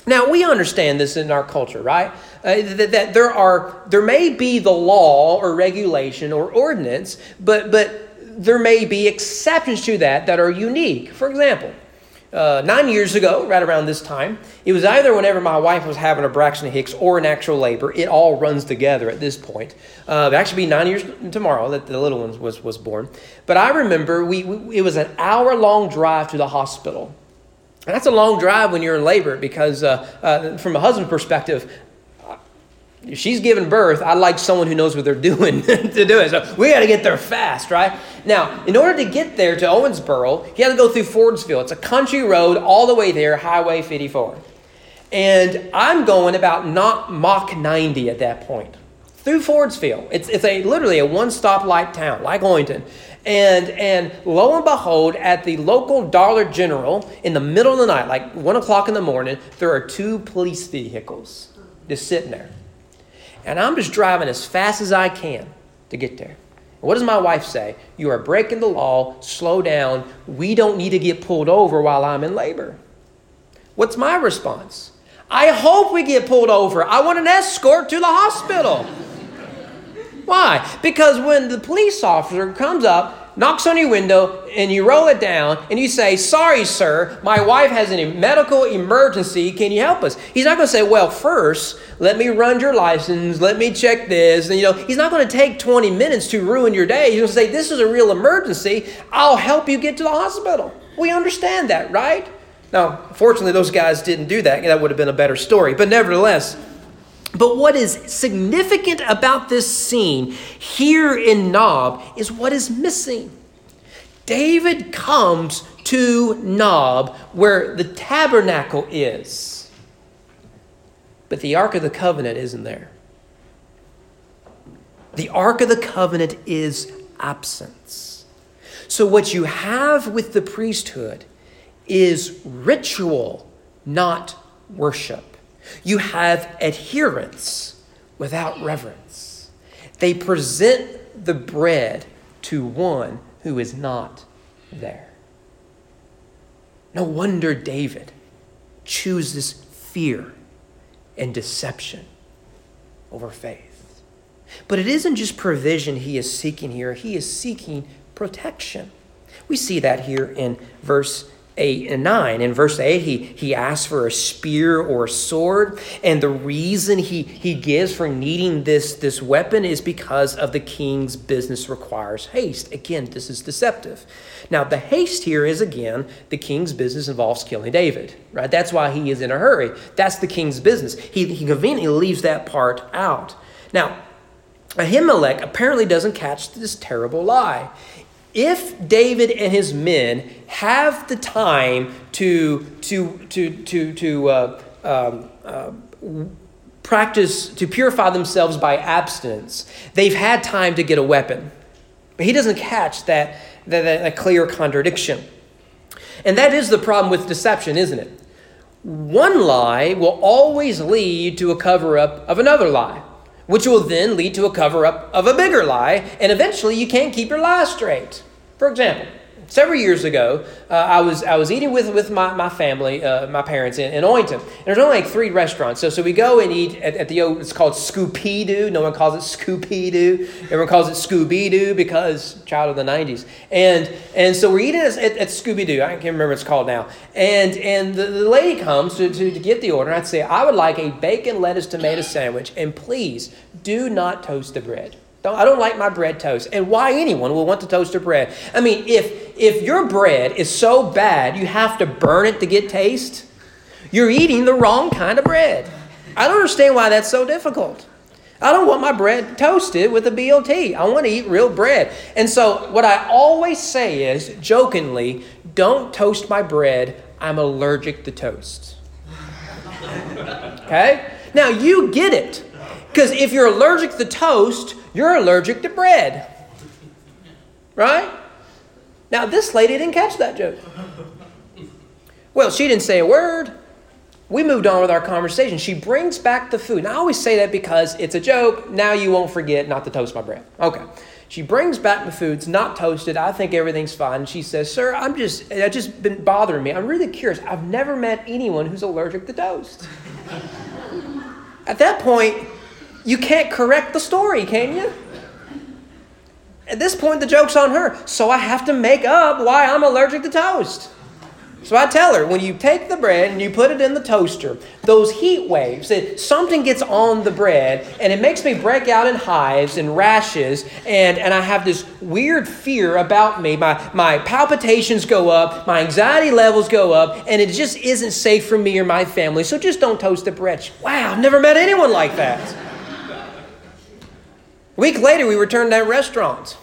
Now, 0.09 0.31
we 0.31 0.45
understand 0.45 1.01
this 1.01 1.17
in 1.17 1.33
our 1.33 1.43
culture, 1.43 1.83
right? 1.83 2.13
Uh, 2.45 2.63
that, 2.63 2.93
that 2.93 3.15
there 3.15 3.33
are 3.33 3.83
there 3.89 4.03
may 4.03 4.35
be 4.35 4.61
the 4.61 4.71
law 4.71 5.39
or 5.39 5.57
regulation 5.57 6.33
or 6.33 6.51
ordinance, 6.53 7.19
but 7.41 7.73
but 7.73 8.09
there 8.21 8.59
may 8.59 8.85
be 8.85 9.09
exceptions 9.09 9.83
to 9.83 9.99
that 9.99 10.27
that 10.27 10.39
are 10.39 10.51
unique. 10.51 11.11
For 11.11 11.29
example, 11.29 11.73
uh, 12.33 12.63
nine 12.65 12.89
years 12.89 13.15
ago, 13.15 13.49
right 13.49 13.63
around 13.63 13.87
this 13.87 14.03
time, 14.03 14.39
it 14.65 14.73
was 14.73 14.85
either 14.85 15.15
whenever 15.15 15.41
my 15.41 15.57
wife 15.57 15.87
was 15.87 15.97
having 15.97 16.25
a 16.25 16.29
Braxton 16.29 16.71
Hicks 16.71 16.93
or 16.95 17.19
an 17.19 17.27
actual 17.27 17.59
labor. 17.59 17.93
It 17.93 18.09
all 18.09 18.39
runs 18.39 18.65
together 18.65 19.11
at 19.11 19.19
this 19.21 19.37
point. 19.37 19.75
Uh, 20.07 20.27
it'll 20.27 20.39
actually 20.39 20.65
be 20.65 20.67
nine 20.67 20.87
years 20.87 21.05
tomorrow 21.33 21.71
that 21.71 21.87
the 21.87 21.99
little 21.99 22.21
one 22.21 22.39
was, 22.39 22.63
was 22.63 22.79
born. 22.79 23.09
But 23.47 23.57
I 23.57 23.71
remember 23.71 24.25
we, 24.25 24.45
we 24.45 24.77
it 24.77 24.83
was 24.83 24.97
an 24.97 25.11
hour 25.19 25.57
long 25.57 25.89
drive 25.89 26.29
to 26.29 26.37
the 26.37 26.49
hospital. 26.49 27.15
That's 27.87 28.07
a 28.07 28.11
long 28.11 28.39
drive 28.41 28.73
when 28.73 28.83
you're 28.83 28.97
in 28.97 29.05
labor 29.05 29.37
because, 29.37 29.83
uh, 29.83 30.07
uh, 30.23 30.57
from 30.59 30.75
a 30.75 30.81
husband 30.81 31.09
perspective, 31.09 31.71
if 33.07 33.19
she's 33.19 33.39
giving 33.39 33.69
birth, 33.69 34.03
I 34.03 34.15
like 34.15 34.39
someone 34.39 34.67
who 34.67 34.75
knows 34.75 34.97
what 34.97 35.05
they're 35.05 35.15
doing 35.33 35.63
to 35.63 36.05
do 36.05 36.19
it. 36.19 36.31
So 36.31 36.55
we 36.59 36.71
got 36.71 36.81
to 36.81 36.87
get 36.87 37.05
there 37.05 37.17
fast, 37.17 37.71
right? 37.71 37.97
Now, 38.25 38.65
in 38.67 38.77
order 38.77 39.05
to 39.05 39.09
get 39.09 39.37
there 39.37 39.57
to 39.57 39.65
Owensboro, 39.65 40.59
you 40.59 40.65
have 40.65 40.73
to 40.73 40.77
go 40.77 40.89
through 40.89 41.05
Fordsville. 41.05 41.63
It's 41.63 41.73
a 41.73 41.77
country 41.77 42.23
road 42.23 42.57
all 42.57 42.87
the 42.89 42.95
way 42.95 43.13
there, 43.13 43.37
Highway 43.37 43.83
54. 43.83 44.37
And 45.13 45.71
I'm 45.73 46.05
going 46.05 46.35
about 46.35 46.67
not 46.67 47.13
Mach 47.13 47.57
90 47.57 48.11
at 48.11 48.19
that 48.19 48.43
point 48.49 48.75
through 49.19 49.41
Fordsville. 49.41 50.09
It's, 50.11 50.29
it's 50.29 50.45
a 50.45 50.65
literally 50.65 50.99
a 50.99 51.07
one 51.07 51.31
stop 51.31 51.65
light 51.65 51.95
town, 51.95 52.23
like 52.25 52.43
Owenton. 52.43 52.83
And, 53.27 53.71
and 53.71 54.13
lo 54.25 54.55
and 54.55 54.65
behold, 54.65 55.17
at 55.17 55.43
the 55.43 55.57
local 55.57 56.09
Dollar 56.09 56.45
General, 56.45 57.11
in 57.25 57.35
the 57.35 57.41
middle 57.41 57.73
of 57.73 57.81
the 57.81 57.87
night, 57.87 58.07
like 58.07 58.33
1 58.35 58.57
o'clock 58.57 58.87
in 58.87 58.95
the 58.95 59.03
morning, 59.03 59.37
there 59.59 59.73
are 59.73 59.81
two 59.81 60.21
police 60.21 60.69
vehicles 60.69 61.53
just 61.89 62.07
sitting 62.07 62.31
there. 62.31 62.51
And 63.45 63.59
I'm 63.59 63.75
just 63.75 63.93
driving 63.93 64.29
as 64.29 64.47
fast 64.47 64.81
as 64.81 64.93
I 64.93 65.09
can 65.09 65.53
to 65.91 65.97
get 65.97 66.19
there. 66.19 66.37
What 66.81 66.95
does 66.95 67.03
my 67.03 67.19
wife 67.19 67.45
say? 67.45 67.75
You 67.97 68.11
are 68.11 68.19
breaking 68.19 68.61
the 68.61 68.69
law, 68.69 69.21
slow 69.21 69.61
down. 69.61 70.09
We 70.29 70.55
don't 70.55 70.79
need 70.79 70.91
to 70.91 70.99
get 71.01 71.21
pulled 71.21 71.49
over 71.49 71.83
while 71.83 72.05
I'm 72.05 72.23
in 72.23 72.37
labor. 72.37 72.79
What's 73.75 73.97
my 73.97 74.15
response? 74.15 74.93
I 75.29 75.49
hope 75.49 75.93
we 75.93 76.05
get 76.05 76.27
pulled 76.27 76.51
over. 76.51 76.85
I 76.85 77.01
want 77.01 77.19
an 77.19 77.27
escort 77.27 77.89
to 77.89 77.99
the 77.99 78.07
hospital. 78.07 78.87
Why? 80.27 80.69
Because 80.83 81.21
when 81.21 81.49
the 81.49 81.59
police 81.59 82.03
officer 82.03 82.53
comes 82.53 82.85
up, 82.85 83.37
knocks 83.37 83.67
on 83.67 83.77
your 83.77 83.89
window, 83.89 84.45
and 84.49 84.73
you 84.73 84.87
roll 84.87 85.07
it 85.07 85.21
down, 85.21 85.65
and 85.71 85.79
you 85.79 85.89
say, 85.89 86.17
Sorry, 86.17 86.65
sir, 86.65 87.21
my 87.23 87.41
wife 87.41 87.71
has 87.71 87.93
a 87.93 88.13
medical 88.13 88.65
emergency. 88.65 89.53
Can 89.53 89.71
you 89.71 89.81
help 89.83 90.03
us? 90.03 90.19
He's 90.35 90.45
not 90.45 90.57
going 90.57 90.67
to 90.67 90.73
say, 90.73 90.83
Well, 90.83 91.11
first, 91.11 91.79
let 92.01 92.19
me 92.19 92.29
run 92.29 92.59
your 92.59 92.75
license. 92.75 93.41
Let 93.41 93.57
me 93.57 93.73
check 93.73 94.09
this. 94.09 94.51
And, 94.51 94.59
you 94.59 94.65
know, 94.65 94.73
he's 94.73 94.97
not 94.97 95.13
going 95.13 95.27
to 95.27 95.33
take 95.33 95.61
20 95.61 95.91
minutes 95.91 96.29
to 96.29 96.45
ruin 96.45 96.75
your 96.75 96.87
day. 96.87 97.13
He's 97.13 97.21
going 97.21 97.29
to 97.29 97.33
say, 97.33 97.47
This 97.51 97.71
is 97.71 97.79
a 97.79 97.87
real 97.91 98.11
emergency. 98.11 98.87
I'll 99.13 99.37
help 99.37 99.69
you 99.69 99.79
get 99.79 99.97
to 99.99 100.03
the 100.03 100.11
hospital. 100.11 100.75
We 100.99 101.13
understand 101.13 101.71
that, 101.71 101.93
right? 101.93 102.27
Now, 102.73 102.97
fortunately, 103.15 103.53
those 103.53 103.71
guys 103.71 104.03
didn't 104.03 104.27
do 104.27 104.43
that. 104.43 104.65
That 104.65 104.81
would 104.81 104.91
have 104.91 104.99
been 104.99 105.09
a 105.09 105.13
better 105.13 105.37
story. 105.37 105.75
But 105.75 105.89
nevertheless, 105.89 106.57
but 107.37 107.57
what 107.57 107.77
is 107.77 107.93
significant 108.07 109.01
about 109.09 109.49
this 109.49 109.67
scene 109.75 110.33
here 110.33 111.17
in 111.17 111.51
Nob 111.51 112.03
is 112.17 112.31
what 112.31 112.53
is 112.53 112.71
missing. 112.71 113.31
David 114.25 114.93
comes 114.93 115.63
to 115.85 116.35
Nob 116.43 117.15
where 117.33 117.77
the 117.77 117.85
tabernacle 117.85 118.87
is, 118.91 119.71
but 121.29 121.41
the 121.41 121.55
Ark 121.55 121.75
of 121.75 121.83
the 121.83 121.91
Covenant 121.91 122.39
isn't 122.39 122.65
there. 122.65 122.91
The 125.15 125.29
Ark 125.29 125.61
of 125.61 125.69
the 125.69 125.77
Covenant 125.77 126.37
is 126.45 126.93
absence. 127.21 128.25
So, 128.89 129.07
what 129.07 129.35
you 129.35 129.45
have 129.45 130.09
with 130.09 130.33
the 130.33 130.43
priesthood 130.43 131.25
is 131.87 132.41
ritual, 132.45 133.51
not 133.85 134.37
worship. 134.71 135.36
You 135.83 135.99
have 135.99 136.57
adherence 136.61 137.83
without 138.19 138.63
reverence. 138.63 139.51
They 139.99 140.15
present 140.15 141.25
the 141.25 141.35
bread 141.35 142.07
to 142.43 142.65
one 142.65 143.21
who 143.43 143.59
is 143.59 143.75
not 143.75 144.25
there. 144.73 145.09
No 146.95 147.03
wonder 147.03 147.55
David 147.55 148.13
chooses 148.85 149.53
fear 149.53 150.33
and 151.17 151.35
deception 151.35 152.07
over 153.11 153.31
faith. 153.31 154.03
But 154.69 154.79
it 154.79 154.87
isn't 154.87 155.17
just 155.17 155.37
provision 155.37 155.97
he 155.97 156.17
is 156.19 156.37
seeking 156.37 156.73
here, 156.73 156.95
he 156.95 157.17
is 157.17 157.31
seeking 157.31 157.87
protection. 158.15 158.91
We 159.49 159.57
see 159.57 159.81
that 159.81 160.01
here 160.01 160.25
in 160.25 160.59
verse 160.83 161.31
8 161.59 161.91
and 161.91 162.05
9. 162.05 162.41
In 162.41 162.53
verse 162.53 162.79
8, 162.79 163.01
he, 163.01 163.17
he 163.17 163.55
asks 163.55 163.87
for 163.87 164.07
a 164.07 164.11
spear 164.11 164.81
or 164.81 165.05
a 165.05 165.09
sword. 165.09 165.81
And 166.05 166.23
the 166.23 166.29
reason 166.29 166.99
he, 166.99 167.23
he 167.23 167.55
gives 167.55 167.95
for 167.95 168.09
needing 168.09 168.65
this, 168.65 168.95
this 168.95 169.23
weapon 169.23 169.65
is 169.65 169.81
because 169.81 170.37
of 170.37 170.53
the 170.53 170.61
king's 170.61 171.17
business 171.17 171.69
requires 171.69 172.27
haste. 172.27 172.73
Again, 172.73 173.07
this 173.07 173.31
is 173.31 173.41
deceptive. 173.41 174.05
Now, 174.51 174.65
the 174.65 174.79
haste 174.79 175.25
here 175.25 175.47
is, 175.47 175.61
again, 175.61 176.07
the 176.29 176.39
king's 176.39 176.73
business 176.73 177.09
involves 177.09 177.43
killing 177.43 177.73
David, 177.73 178.15
right? 178.33 178.51
That's 178.51 178.73
why 178.73 178.91
he 178.91 179.11
is 179.11 179.21
in 179.21 179.31
a 179.31 179.39
hurry. 179.39 179.71
That's 179.97 180.17
the 180.17 180.27
king's 180.27 180.61
business. 180.61 180.99
He, 180.99 181.27
he 181.27 181.47
conveniently 181.47 181.89
leaves 181.89 182.23
that 182.23 182.47
part 182.47 182.83
out. 182.93 183.35
Now, 183.73 184.03
Ahimelech 184.77 185.43
apparently 185.43 185.87
doesn't 185.87 186.15
catch 186.15 186.53
this 186.53 186.77
terrible 186.77 187.25
lie 187.25 187.71
if 188.37 188.87
David 188.87 189.31
and 189.31 189.51
his 189.51 189.73
men 189.73 190.31
have 190.47 191.09
the 191.09 191.17
time 191.17 191.95
to 192.13 192.65
to 192.83 193.19
to 193.31 193.63
to 193.65 193.95
to 193.95 194.29
uh, 194.29 194.63
um, 194.85 195.31
uh, 195.43 195.73
practice 196.83 197.49
to 197.49 197.67
purify 197.67 198.11
themselves 198.11 198.59
by 198.59 198.77
abstinence, 198.77 199.69
they've 199.95 200.15
had 200.15 200.43
time 200.45 200.75
to 200.75 200.83
get 200.83 200.99
a 200.99 201.03
weapon. 201.03 201.51
But 202.19 202.27
he 202.27 202.33
doesn't 202.33 202.59
catch 202.59 203.07
that 203.07 203.41
that, 203.67 203.83
that, 203.83 204.17
clear 204.17 204.47
contradiction, 204.47 205.25
and 206.25 206.37
that 206.37 206.53
is 206.53 206.69
the 206.69 206.79
problem 206.79 207.11
with 207.11 207.27
deception, 207.27 207.79
isn't 207.79 207.99
it? 207.99 208.21
One 208.83 209.41
lie 209.41 209.95
will 209.95 210.21
always 210.23 210.81
lead 210.83 211.39
to 211.39 211.51
a 211.53 211.57
cover 211.57 211.97
up 211.97 212.29
of 212.29 212.39
another 212.39 212.69
lie 212.69 213.03
which 213.47 213.67
will 213.67 213.81
then 213.81 214.17
lead 214.17 214.35
to 214.35 214.47
a 214.47 214.53
cover 214.53 214.85
up 214.87 215.11
of 215.13 215.27
a 215.27 215.35
bigger 215.35 215.65
lie, 215.65 216.05
and 216.21 216.31
eventually 216.33 216.75
you 216.75 216.87
can't 216.87 217.15
keep 217.15 217.31
your 217.31 217.41
lie 217.41 217.65
straight. 217.65 218.23
For 218.59 218.69
example, 218.69 219.07
several 219.49 219.79
years 219.79 220.05
ago, 220.05 220.45
uh, 220.71 220.75
I 220.75 221.01
was 221.01 221.23
I 221.23 221.37
was 221.37 221.51
eating 221.51 221.73
with 221.73 221.93
with 221.95 222.11
my, 222.11 222.35
my 222.35 222.49
family, 222.49 223.05
uh, 223.05 223.27
my 223.29 223.43
parents 223.43 223.79
in, 223.79 223.93
in 223.93 224.05
Owenton. 224.05 224.41
And 224.41 224.65
there's 224.65 224.79
only 224.79 225.01
like 225.01 225.07
three 225.07 225.31
restaurants, 225.31 225.81
so 225.81 225.89
so 225.89 226.03
we 226.03 226.13
go 226.13 226.41
and 226.41 226.53
eat 226.53 226.77
at, 226.77 226.97
at 226.97 227.09
the 227.09 227.21
it's 227.21 227.53
called 227.53 227.75
Scoopy 227.75 228.47
Doo. 228.47 228.71
No 228.71 228.83
one 228.83 228.93
calls 228.93 229.15
it 229.15 229.39
Scoopy 229.39 229.93
Doo. 229.93 230.29
Everyone 230.45 230.69
calls 230.69 230.89
it 230.89 230.93
Scooby 230.93 231.51
Doo 231.51 231.75
because 231.75 232.43
child 232.45 232.71
of 232.71 232.77
the 232.77 232.91
'90s. 232.91 233.27
And 233.51 233.93
and 234.15 234.35
so 234.35 234.51
we're 234.51 234.61
eating 234.61 234.81
at, 234.81 234.99
at, 234.99 235.29
Scooby 235.29 235.67
Doo. 235.67 235.83
I 235.83 235.91
can't 235.91 236.05
remember 236.05 236.29
what 236.29 236.35
it's 236.35 236.45
called 236.45 236.67
now. 236.67 236.89
And 237.15 237.57
and 237.59 237.95
the, 237.95 238.07
the 238.07 238.29
lady 238.29 238.61
comes 238.61 238.97
to, 238.97 239.09
to, 239.09 239.31
to 239.31 239.41
get 239.41 239.61
the 239.61 239.71
order. 239.71 239.91
And 239.91 240.01
I'd 240.01 240.07
say 240.07 240.23
I 240.23 240.45
would 240.45 240.55
like 240.55 240.79
a 240.79 240.91
bacon 240.91 241.41
lettuce 241.41 241.67
tomato 241.67 242.03
sandwich, 242.03 242.53
and 242.57 242.75
please 242.75 243.35
do 243.63 243.89
not 243.89 244.23
toast 244.23 244.55
the 244.55 244.61
bread. 244.61 244.97
I 245.35 245.45
don't 245.45 245.59
like 245.59 245.79
my 245.79 245.89
bread 245.89 246.21
toast. 246.21 246.49
And 246.53 246.69
why 246.69 246.93
anyone 246.93 247.33
will 247.33 247.47
want 247.47 247.61
to 247.63 247.67
toast 247.67 247.93
their 247.93 248.01
bread? 248.01 248.33
I 248.55 248.61
mean, 248.61 248.85
if 248.87 249.37
if 249.37 249.63
your 249.63 249.87
bread 249.89 250.33
is 250.33 250.53
so 250.53 250.91
bad 250.91 251.37
you 251.37 251.47
have 251.47 251.79
to 251.79 251.87
burn 251.87 252.27
it 252.27 252.41
to 252.41 252.47
get 252.47 252.69
taste, 252.69 253.27
you're 253.91 254.11
eating 254.11 254.45
the 254.45 254.55
wrong 254.55 254.91
kind 254.91 255.19
of 255.19 255.25
bread. 255.25 255.71
I 256.17 256.27
don't 256.29 256.37
understand 256.37 256.75
why 256.75 256.89
that's 256.89 257.11
so 257.11 257.27
difficult. 257.27 257.87
I 258.41 258.53
don't 258.53 258.67
want 258.67 258.81
my 258.83 258.93
bread 258.93 259.39
toasted 259.39 259.91
with 259.93 260.07
a 260.07 260.11
BLT. 260.11 260.75
I 260.75 260.87
want 260.87 261.07
to 261.07 261.13
eat 261.13 261.27
real 261.27 261.49
bread. 261.49 261.93
And 262.17 262.29
so, 262.29 262.71
what 262.71 262.85
I 262.85 263.07
always 263.09 263.59
say 263.59 264.13
is, 264.13 264.37
jokingly, 264.41 265.25
don't 265.55 265.93
toast 265.93 266.29
my 266.29 266.43
bread. 266.43 267.03
I'm 267.19 267.39
allergic 267.39 268.05
to 268.05 268.11
toast. 268.11 268.77
Okay? 270.67 271.13
Now, 271.33 271.49
you 271.49 271.93
get 271.93 272.13
it. 272.13 272.45
Because 272.97 273.11
if 273.11 273.31
you're 273.31 273.45
allergic 273.45 273.99
to 273.99 274.07
toast, 274.07 274.75
you're 274.95 275.17
allergic 275.17 275.61
to 275.61 275.69
bread. 275.69 276.35
Right? 277.75 278.11
Now, 279.11 279.27
this 279.27 279.55
lady 279.55 279.77
didn't 279.77 279.93
catch 279.93 280.17
that 280.17 280.35
joke. 280.39 280.59
Well, 282.33 282.51
she 282.51 282.67
didn't 282.67 282.85
say 282.85 283.01
a 283.01 283.05
word. 283.05 283.53
We 284.31 284.43
moved 284.43 284.67
on 284.67 284.81
with 284.81 284.91
our 284.91 285.03
conversation. 285.03 285.59
She 285.59 285.75
brings 285.75 286.19
back 286.19 286.51
the 286.51 286.59
food. 286.59 286.85
Now, 286.85 286.93
I 286.93 286.95
always 286.95 287.21
say 287.21 287.37
that 287.37 287.53
because 287.53 287.95
it's 288.01 288.15
a 288.15 288.21
joke. 288.21 288.71
Now 288.71 288.95
you 288.95 289.13
won't 289.13 289.31
forget 289.31 289.69
not 289.69 289.85
to 289.85 289.91
toast 289.91 290.15
my 290.15 290.23
bread. 290.23 290.47
Okay. 290.59 290.83
She 291.29 291.43
brings 291.43 291.79
back 291.79 292.07
the 292.07 292.13
food. 292.13 292.39
It's 292.39 292.47
not 292.47 292.77
toasted. 292.77 293.19
I 293.19 293.31
think 293.31 293.53
everything's 293.53 293.95
fine. 293.95 294.25
She 294.25 294.41
says, 294.41 294.73
Sir, 294.73 294.95
I'm 294.95 295.15
just, 295.19 295.53
it's 295.53 295.75
just 295.75 296.03
been 296.03 296.25
bothering 296.25 296.63
me. 296.63 296.73
I'm 296.73 296.87
really 296.87 297.09
curious. 297.09 297.41
I've 297.41 297.65
never 297.65 297.95
met 297.95 298.25
anyone 298.27 298.65
who's 298.65 298.83
allergic 298.83 299.27
to 299.27 299.35
toast. 299.35 299.87
At 301.67 301.79
that 301.79 302.01
point, 302.01 302.47
you 303.07 303.17
can't 303.17 303.51
correct 303.51 303.95
the 303.95 304.01
story, 304.01 304.45
can 304.45 304.77
you? 304.77 304.93
At 306.69 306.81
this 306.81 306.97
point, 306.97 307.21
the 307.21 307.27
joke's 307.27 307.57
on 307.57 307.71
her. 307.71 307.97
So 308.07 308.29
I 308.29 308.39
have 308.39 308.67
to 308.67 308.73
make 308.73 309.05
up 309.05 309.39
why 309.39 309.67
I'm 309.67 309.85
allergic 309.85 310.23
to 310.25 310.31
toast. 310.31 310.91
So 311.63 311.77
I 311.77 311.87
tell 311.87 312.15
her 312.15 312.25
when 312.25 312.41
you 312.41 312.55
take 312.55 312.89
the 312.89 312.97
bread 312.97 313.33
and 313.33 313.43
you 313.43 313.51
put 313.51 313.73
it 313.73 313.81
in 313.81 313.93
the 313.93 314.03
toaster, 314.03 314.57
those 314.83 315.11
heat 315.11 315.49
waves, 315.49 315.89
that 315.89 316.21
something 316.21 316.63
gets 316.63 316.81
on 316.81 317.25
the 317.25 317.31
bread 317.33 317.85
and 318.01 318.13
it 318.13 318.21
makes 318.21 318.45
me 318.45 318.55
break 318.55 318.87
out 318.87 319.09
in 319.09 319.17
hives 319.17 319.77
and 319.77 319.97
rashes, 319.97 320.65
and, 320.87 321.19
and 321.19 321.35
I 321.35 321.41
have 321.41 321.65
this 321.65 321.85
weird 322.01 322.49
fear 322.49 322.99
about 322.99 323.43
me. 323.43 323.57
My, 323.57 323.91
my 323.95 324.19
palpitations 324.19 325.05
go 325.05 325.29
up, 325.29 325.67
my 325.67 325.81
anxiety 325.81 326.31
levels 326.31 326.69
go 326.69 326.93
up, 326.93 327.25
and 327.29 327.43
it 327.43 327.51
just 327.51 327.77
isn't 327.79 328.13
safe 328.13 328.47
for 328.47 328.59
me 328.59 328.79
or 328.79 328.85
my 328.85 329.05
family. 329.05 329.43
So 329.43 329.59
just 329.59 329.81
don't 329.81 329.99
toast 329.99 330.25
the 330.25 330.33
bread. 330.33 330.69
Wow, 330.83 331.13
I've 331.13 331.19
never 331.19 331.41
met 331.41 331.57
anyone 331.57 331.91
like 331.91 332.15
that. 332.15 332.66
A 334.77 334.81
week 334.81 334.99
later, 335.01 335.27
we 335.27 335.37
returned 335.37 335.71
to 335.71 335.77
that 335.77 335.89
restaurant. 335.89 336.59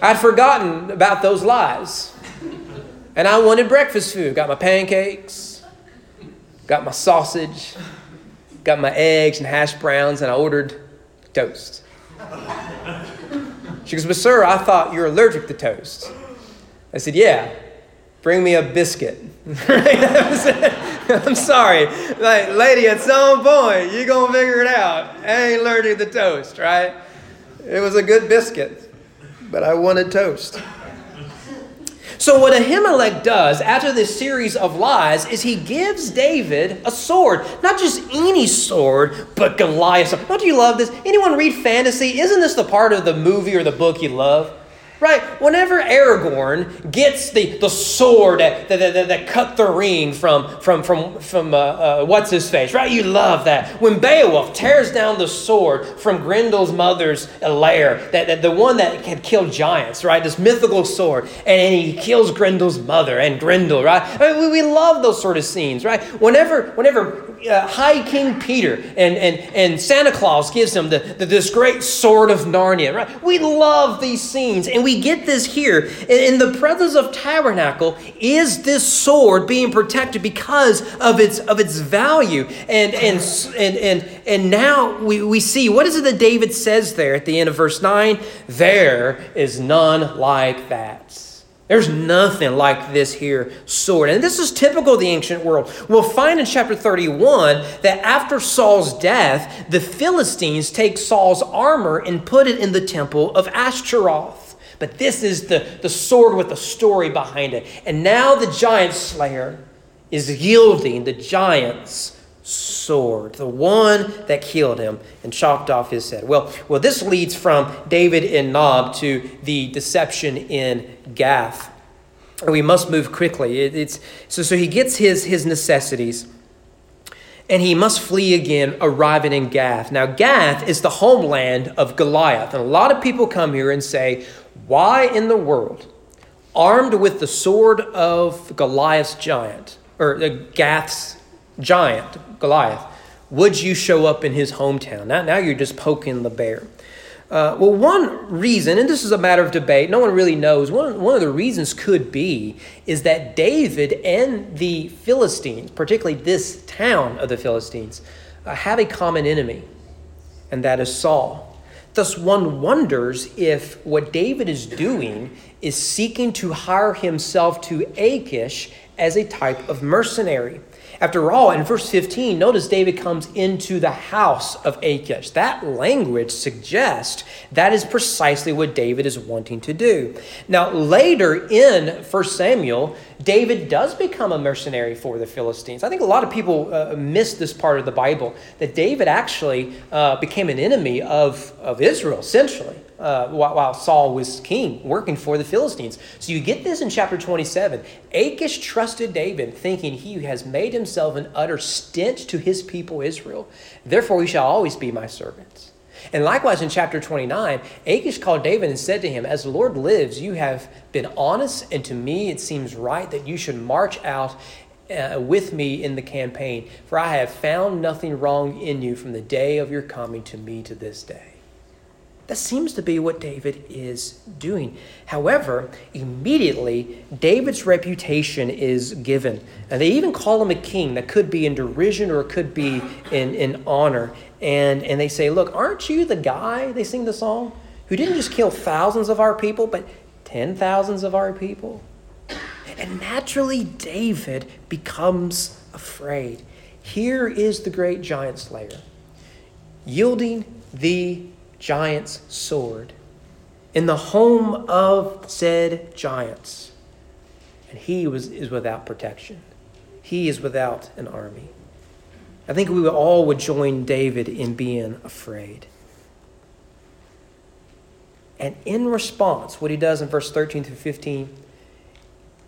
I'd 0.00 0.18
forgotten 0.18 0.90
about 0.90 1.20
those 1.20 1.42
lies. 1.42 2.14
And 3.14 3.28
I 3.28 3.38
wanted 3.38 3.68
breakfast 3.68 4.14
food. 4.14 4.34
Got 4.34 4.48
my 4.48 4.54
pancakes, 4.54 5.62
got 6.66 6.84
my 6.84 6.90
sausage, 6.90 7.74
got 8.64 8.80
my 8.80 8.92
eggs 8.94 9.38
and 9.38 9.46
hash 9.46 9.74
browns, 9.74 10.22
and 10.22 10.30
I 10.30 10.34
ordered 10.34 10.80
toast. 11.34 11.82
She 13.84 13.96
goes, 13.96 14.06
But 14.06 14.16
sir, 14.16 14.44
I 14.44 14.56
thought 14.58 14.94
you're 14.94 15.06
allergic 15.06 15.48
to 15.48 15.54
toast. 15.54 16.10
I 16.94 16.98
said, 16.98 17.14
Yeah, 17.14 17.52
bring 18.22 18.42
me 18.42 18.54
a 18.54 18.62
biscuit. 18.62 19.22
I'm 19.68 21.34
sorry. 21.34 21.86
Like, 22.16 22.50
lady, 22.50 22.86
at 22.86 23.00
some 23.00 23.42
point, 23.42 23.92
you're 23.92 24.06
going 24.06 24.32
to 24.32 24.38
figure 24.38 24.60
it 24.60 24.66
out. 24.66 25.16
I 25.24 25.52
ain't 25.52 25.60
allergic 25.62 25.98
to 25.98 26.06
toast, 26.06 26.58
right? 26.58 26.94
It 27.68 27.80
was 27.80 27.96
a 27.96 28.02
good 28.02 28.30
biscuit, 28.30 28.94
but 29.50 29.62
I 29.62 29.74
wanted 29.74 30.10
toast. 30.10 30.58
So, 32.16 32.40
what 32.40 32.54
Ahimelech 32.54 33.22
does 33.22 33.60
after 33.60 33.92
this 33.92 34.18
series 34.18 34.56
of 34.56 34.76
lies 34.76 35.26
is 35.26 35.42
he 35.42 35.54
gives 35.54 36.08
David 36.08 36.80
a 36.86 36.90
sword. 36.90 37.46
Not 37.62 37.78
just 37.78 38.02
any 38.10 38.46
sword, 38.46 39.28
but 39.36 39.58
Goliath. 39.58 40.26
Don't 40.26 40.42
you 40.42 40.56
love 40.56 40.78
this? 40.78 40.90
Anyone 41.04 41.36
read 41.36 41.52
fantasy? 41.62 42.18
Isn't 42.20 42.40
this 42.40 42.54
the 42.54 42.64
part 42.64 42.94
of 42.94 43.04
the 43.04 43.14
movie 43.14 43.54
or 43.54 43.62
the 43.62 43.70
book 43.70 44.00
you 44.00 44.08
love? 44.08 44.50
Right? 45.00 45.22
Whenever 45.40 45.80
Aragorn 45.80 46.90
gets 46.90 47.30
the, 47.30 47.58
the 47.58 47.68
sword 47.68 48.40
that, 48.40 48.68
that, 48.68 48.78
that, 48.78 49.08
that 49.08 49.28
cut 49.28 49.56
the 49.56 49.70
ring 49.70 50.12
from, 50.12 50.60
from, 50.60 50.82
from, 50.82 51.20
from 51.20 51.54
uh, 51.54 51.56
uh, 51.56 52.04
what's 52.04 52.30
his 52.30 52.50
face, 52.50 52.74
right? 52.74 52.90
You 52.90 53.04
love 53.04 53.44
that. 53.44 53.80
When 53.80 54.00
Beowulf 54.00 54.54
tears 54.54 54.90
down 54.90 55.18
the 55.18 55.28
sword 55.28 55.86
from 56.00 56.18
Grendel's 56.18 56.72
mother's 56.72 57.28
lair, 57.40 58.10
that, 58.10 58.26
that 58.26 58.42
the 58.42 58.50
one 58.50 58.78
that 58.78 59.04
had 59.04 59.22
killed 59.22 59.52
giants, 59.52 60.04
right? 60.04 60.22
This 60.22 60.38
mythical 60.38 60.84
sword, 60.84 61.28
and, 61.46 61.60
and 61.60 61.74
he 61.74 61.92
kills 61.92 62.32
Grendel's 62.32 62.78
mother 62.78 63.18
and 63.20 63.38
Grendel, 63.38 63.84
right? 63.84 64.02
I 64.20 64.32
mean, 64.32 64.40
we, 64.40 64.48
we 64.50 64.62
love 64.62 65.02
those 65.02 65.20
sort 65.22 65.36
of 65.36 65.44
scenes, 65.44 65.84
right? 65.84 66.02
Whenever, 66.20 66.70
whenever 66.72 67.27
uh, 67.46 67.66
High 67.66 68.02
King 68.08 68.40
Peter 68.40 68.74
and, 68.74 69.16
and, 69.16 69.38
and 69.54 69.80
Santa 69.80 70.12
Claus 70.12 70.50
gives 70.50 70.74
him 70.74 70.88
the, 70.88 70.98
the, 70.98 71.26
this 71.26 71.50
great 71.50 71.82
sword 71.82 72.30
of 72.30 72.40
Narnia, 72.40 72.94
right? 72.94 73.22
We 73.22 73.38
love 73.38 74.00
these 74.00 74.20
scenes, 74.20 74.68
and 74.68 74.82
we 74.82 75.00
get 75.00 75.26
this 75.26 75.46
here. 75.46 75.86
In, 76.08 76.34
in 76.34 76.38
the 76.38 76.58
presence 76.58 76.94
of 76.94 77.12
tabernacle 77.12 77.96
is 78.20 78.62
this 78.62 78.90
sword 78.90 79.46
being 79.46 79.70
protected 79.70 80.22
because 80.22 80.82
of 80.96 81.20
its, 81.20 81.38
of 81.40 81.60
its 81.60 81.78
value. 81.78 82.44
And, 82.68 82.94
and, 82.94 83.20
and, 83.56 83.76
and, 83.76 84.20
and 84.26 84.50
now 84.50 84.98
we, 84.98 85.22
we 85.22 85.40
see 85.40 85.68
what 85.68 85.86
is 85.86 85.96
it 85.96 86.04
that 86.04 86.18
David 86.18 86.52
says 86.52 86.94
there 86.94 87.14
at 87.14 87.24
the 87.24 87.38
end 87.38 87.48
of 87.48 87.56
verse 87.56 87.82
9? 87.82 88.18
There 88.46 89.24
is 89.34 89.60
none 89.60 90.18
like 90.18 90.68
that. 90.68 91.27
There's 91.68 91.88
nothing 91.88 92.56
like 92.56 92.94
this 92.94 93.12
here 93.12 93.52
sword. 93.66 94.08
And 94.08 94.24
this 94.24 94.38
is 94.38 94.50
typical 94.50 94.94
of 94.94 95.00
the 95.00 95.08
ancient 95.08 95.44
world. 95.44 95.70
We'll 95.88 96.02
find 96.02 96.40
in 96.40 96.46
chapter 96.46 96.74
31 96.74 97.62
that 97.82 97.98
after 98.02 98.40
Saul's 98.40 98.98
death, 98.98 99.66
the 99.68 99.80
Philistines 99.80 100.70
take 100.70 100.96
Saul's 100.96 101.42
armor 101.42 101.98
and 101.98 102.24
put 102.24 102.46
it 102.46 102.58
in 102.58 102.72
the 102.72 102.80
temple 102.80 103.36
of 103.36 103.46
Ashtaroth. 103.48 104.56
But 104.78 104.96
this 104.96 105.22
is 105.22 105.48
the, 105.48 105.66
the 105.82 105.90
sword 105.90 106.36
with 106.36 106.48
the 106.48 106.56
story 106.56 107.10
behind 107.10 107.52
it. 107.52 107.66
And 107.84 108.02
now 108.02 108.34
the 108.34 108.50
giant 108.50 108.94
slayer 108.94 109.58
is 110.10 110.40
yielding 110.40 111.04
the 111.04 111.12
giant's 111.12 112.17
sword, 112.48 113.34
the 113.34 113.46
one 113.46 114.12
that 114.26 114.40
killed 114.40 114.78
him 114.78 114.98
and 115.22 115.32
chopped 115.32 115.68
off 115.68 115.90
his 115.90 116.10
head. 116.10 116.26
Well, 116.26 116.50
well, 116.66 116.80
this 116.80 117.02
leads 117.02 117.34
from 117.34 117.74
David 117.88 118.24
in 118.24 118.52
Nob 118.52 118.94
to 118.96 119.28
the 119.42 119.70
deception 119.70 120.36
in 120.36 120.96
Gath. 121.14 121.70
We 122.46 122.62
must 122.62 122.90
move 122.90 123.12
quickly. 123.12 123.60
It, 123.60 123.74
it's 123.74 124.00
so 124.28 124.42
so 124.42 124.56
he 124.56 124.66
gets 124.66 124.96
his 124.96 125.24
his 125.24 125.44
necessities. 125.44 126.26
And 127.50 127.62
he 127.62 127.74
must 127.74 128.00
flee 128.00 128.34
again, 128.34 128.76
arriving 128.80 129.32
in 129.32 129.48
Gath. 129.48 129.90
Now, 129.90 130.04
Gath 130.04 130.68
is 130.68 130.82
the 130.82 130.90
homeland 130.90 131.68
of 131.78 131.96
Goliath. 131.96 132.52
And 132.52 132.62
a 132.62 132.66
lot 132.66 132.94
of 132.94 133.02
people 133.02 133.26
come 133.26 133.54
here 133.54 133.70
and 133.70 133.82
say, 133.82 134.26
Why 134.66 135.06
in 135.06 135.28
the 135.28 135.36
world, 135.36 135.90
armed 136.54 136.92
with 136.94 137.20
the 137.20 137.26
sword 137.26 137.80
of 137.80 138.54
Goliath's 138.54 139.14
giant, 139.14 139.78
or 139.98 140.22
uh, 140.22 140.28
Gath's 140.54 141.17
giant, 141.60 142.38
Goliath, 142.38 142.84
would 143.30 143.60
you 143.60 143.74
show 143.74 144.06
up 144.06 144.24
in 144.24 144.32
his 144.32 144.52
hometown? 144.52 145.06
Now, 145.06 145.22
now 145.22 145.36
you're 145.36 145.54
just 145.54 145.76
poking 145.76 146.22
the 146.22 146.30
bear. 146.30 146.66
Uh, 147.30 147.54
well, 147.60 147.74
one 147.74 148.30
reason, 148.30 148.78
and 148.78 148.88
this 148.88 149.04
is 149.04 149.12
a 149.12 149.18
matter 149.18 149.42
of 149.44 149.50
debate, 149.50 149.90
no 149.90 149.98
one 149.98 150.14
really 150.14 150.34
knows, 150.34 150.70
one, 150.70 150.98
one 150.98 151.14
of 151.14 151.20
the 151.20 151.30
reasons 151.30 151.74
could 151.74 152.10
be 152.10 152.56
is 152.86 153.02
that 153.02 153.36
David 153.36 153.92
and 154.02 154.56
the 154.56 154.88
Philistines, 154.88 155.70
particularly 155.70 156.18
this 156.18 156.64
town 156.64 157.18
of 157.18 157.28
the 157.28 157.36
Philistines, 157.36 158.00
uh, 158.46 158.54
have 158.54 158.78
a 158.78 158.86
common 158.86 159.26
enemy, 159.26 159.62
and 160.50 160.64
that 160.64 160.80
is 160.80 160.94
Saul. 160.94 161.60
Thus, 161.92 162.16
one 162.16 162.62
wonders 162.62 163.28
if 163.36 163.84
what 163.84 164.10
David 164.10 164.48
is 164.48 164.64
doing 164.64 165.36
is 165.60 165.76
seeking 165.76 166.32
to 166.34 166.52
hire 166.52 166.94
himself 166.94 167.60
to 167.62 167.82
Achish 167.98 168.70
as 168.96 169.16
a 169.16 169.24
type 169.24 169.68
of 169.68 169.82
mercenary. 169.82 170.60
After 171.00 171.30
all, 171.30 171.52
in 171.52 171.62
verse 171.62 171.88
15, 171.88 172.36
notice 172.36 172.66
David 172.66 172.96
comes 172.96 173.28
into 173.34 173.78
the 173.78 173.90
house 173.90 174.56
of 174.64 174.82
Achish. 174.82 175.30
That 175.30 175.64
language 175.64 176.32
suggests 176.32 177.22
that 177.52 177.72
is 177.72 177.84
precisely 177.84 178.52
what 178.52 178.74
David 178.74 179.06
is 179.06 179.16
wanting 179.16 179.60
to 179.60 179.72
do. 179.72 180.16
Now, 180.48 180.70
later 180.70 181.46
in 181.46 182.02
1 182.02 182.24
Samuel, 182.24 182.96
David 183.22 183.68
does 183.68 183.94
become 183.94 184.32
a 184.32 184.38
mercenary 184.38 184.96
for 184.96 185.18
the 185.18 185.26
Philistines. 185.26 185.84
I 185.84 185.88
think 185.88 186.02
a 186.02 186.06
lot 186.06 186.24
of 186.24 186.30
people 186.32 186.74
uh, 186.74 186.96
miss 186.96 187.34
this 187.34 187.52
part 187.52 187.78
of 187.78 187.84
the 187.84 187.92
Bible 187.92 188.34
that 188.58 188.74
David 188.74 189.06
actually 189.06 189.74
uh, 189.92 190.16
became 190.16 190.48
an 190.48 190.58
enemy 190.58 191.00
of, 191.00 191.52
of 191.60 191.80
Israel, 191.80 192.18
essentially 192.18 192.74
uh, 192.98 193.28
while, 193.28 193.74
Saul 193.74 194.14
was 194.14 194.40
king, 194.40 194.82
working 194.82 195.16
for 195.16 195.38
the 195.38 195.44
Philistines. 195.44 195.98
So 196.18 196.32
you 196.32 196.40
get 196.40 196.64
this 196.64 196.80
in 196.80 196.90
chapter 196.90 197.16
27. 197.16 197.82
Achish 198.12 198.58
trusted 198.58 199.12
David, 199.12 199.54
thinking 199.54 199.94
he 199.94 200.22
has 200.24 200.44
made 200.44 200.72
himself 200.72 201.16
an 201.16 201.30
utter 201.34 201.58
stench 201.58 202.26
to 202.26 202.38
his 202.38 202.62
people 202.62 203.00
Israel. 203.00 203.48
Therefore, 203.86 204.22
he 204.22 204.28
shall 204.28 204.46
always 204.46 204.76
be 204.76 204.90
my 204.90 205.06
servant. 205.06 205.70
And 206.12 206.24
likewise 206.24 206.62
in 206.62 206.68
chapter 206.68 207.00
29, 207.00 207.60
Achish 207.86 208.18
called 208.18 208.42
David 208.42 208.70
and 208.70 208.78
said 208.78 209.02
to 209.02 209.10
him, 209.10 209.26
As 209.26 209.42
the 209.42 209.50
Lord 209.50 209.76
lives, 209.76 210.20
you 210.20 210.34
have 210.34 210.68
been 210.92 211.06
honest, 211.16 211.66
and 211.72 211.84
to 211.84 211.94
me 211.94 212.30
it 212.30 212.40
seems 212.40 212.74
right 212.74 213.10
that 213.10 213.26
you 213.26 213.36
should 213.36 213.60
march 213.60 214.02
out 214.04 214.36
uh, 214.90 215.20
with 215.20 215.52
me 215.52 215.82
in 215.82 215.96
the 215.96 216.02
campaign, 216.02 216.68
for 216.86 216.98
I 216.98 217.16
have 217.16 217.30
found 217.30 217.82
nothing 217.82 218.18
wrong 218.18 218.60
in 218.60 218.80
you 218.80 218.96
from 218.96 219.12
the 219.12 219.20
day 219.20 219.58
of 219.58 219.70
your 219.70 219.82
coming 219.82 220.22
to 220.24 220.38
me 220.38 220.62
to 220.62 220.74
this 220.74 221.02
day. 221.02 221.37
That 222.28 222.36
seems 222.36 222.74
to 222.74 222.82
be 222.82 222.98
what 222.98 223.20
David 223.20 223.64
is 223.70 224.20
doing. 224.38 224.76
However, 225.06 225.70
immediately, 225.94 227.02
David's 227.18 227.64
reputation 227.64 228.50
is 228.50 228.92
given. 228.94 229.42
And 229.70 229.80
they 229.80 229.88
even 229.88 230.12
call 230.12 230.42
him 230.42 230.50
a 230.50 230.54
king. 230.54 230.92
That 230.92 231.08
could 231.08 231.30
be 231.30 231.46
in 231.46 231.54
derision 231.54 232.10
or 232.10 232.20
it 232.20 232.28
could 232.28 232.52
be 232.52 232.82
in, 233.10 233.34
in 233.34 233.62
honor. 233.66 234.12
And, 234.42 234.84
and 234.84 235.00
they 235.00 235.08
say, 235.08 235.30
Look, 235.30 235.54
aren't 235.56 235.88
you 235.88 236.04
the 236.04 236.16
guy, 236.16 236.70
they 236.72 236.84
sing 236.84 237.06
the 237.06 237.14
song, 237.14 237.58
who 237.86 237.96
didn't 237.96 238.16
just 238.16 238.30
kill 238.30 238.50
thousands 238.50 239.08
of 239.08 239.20
our 239.20 239.34
people, 239.34 239.66
but 239.66 239.88
ten 240.24 240.54
thousands 240.54 241.04
of 241.04 241.14
our 241.14 241.32
people? 241.32 241.82
And 242.76 243.00
naturally, 243.00 243.64
David 243.64 244.44
becomes 244.68 245.58
afraid. 245.72 246.42
Here 246.82 247.26
is 247.26 247.62
the 247.62 247.70
great 247.70 248.02
giant 248.02 248.38
slayer, 248.38 248.82
yielding 249.86 250.44
the 250.74 251.22
giant's 251.58 252.22
sword 252.28 252.92
in 253.74 253.86
the 253.86 253.96
home 253.96 254.64
of 254.68 255.30
said 255.30 255.96
giants. 255.96 256.72
And 257.70 257.78
he 257.78 258.06
was, 258.06 258.28
is 258.28 258.50
without 258.50 258.86
protection. 258.86 259.42
He 260.02 260.28
is 260.28 260.40
without 260.40 260.90
an 260.96 261.06
army. 261.06 261.50
I 262.48 262.54
think 262.54 262.70
we 262.70 262.88
all 262.88 263.26
would 263.26 263.38
join 263.38 263.84
David 263.84 264.28
in 264.28 264.54
being 264.54 265.00
afraid. 265.04 265.66
And 268.40 268.56
in 268.64 268.86
response, 268.88 269.60
what 269.60 269.70
he 269.70 269.76
does 269.76 270.00
in 270.00 270.08
verse 270.08 270.30
13 270.32 270.64
through 270.64 270.76
15 270.76 271.28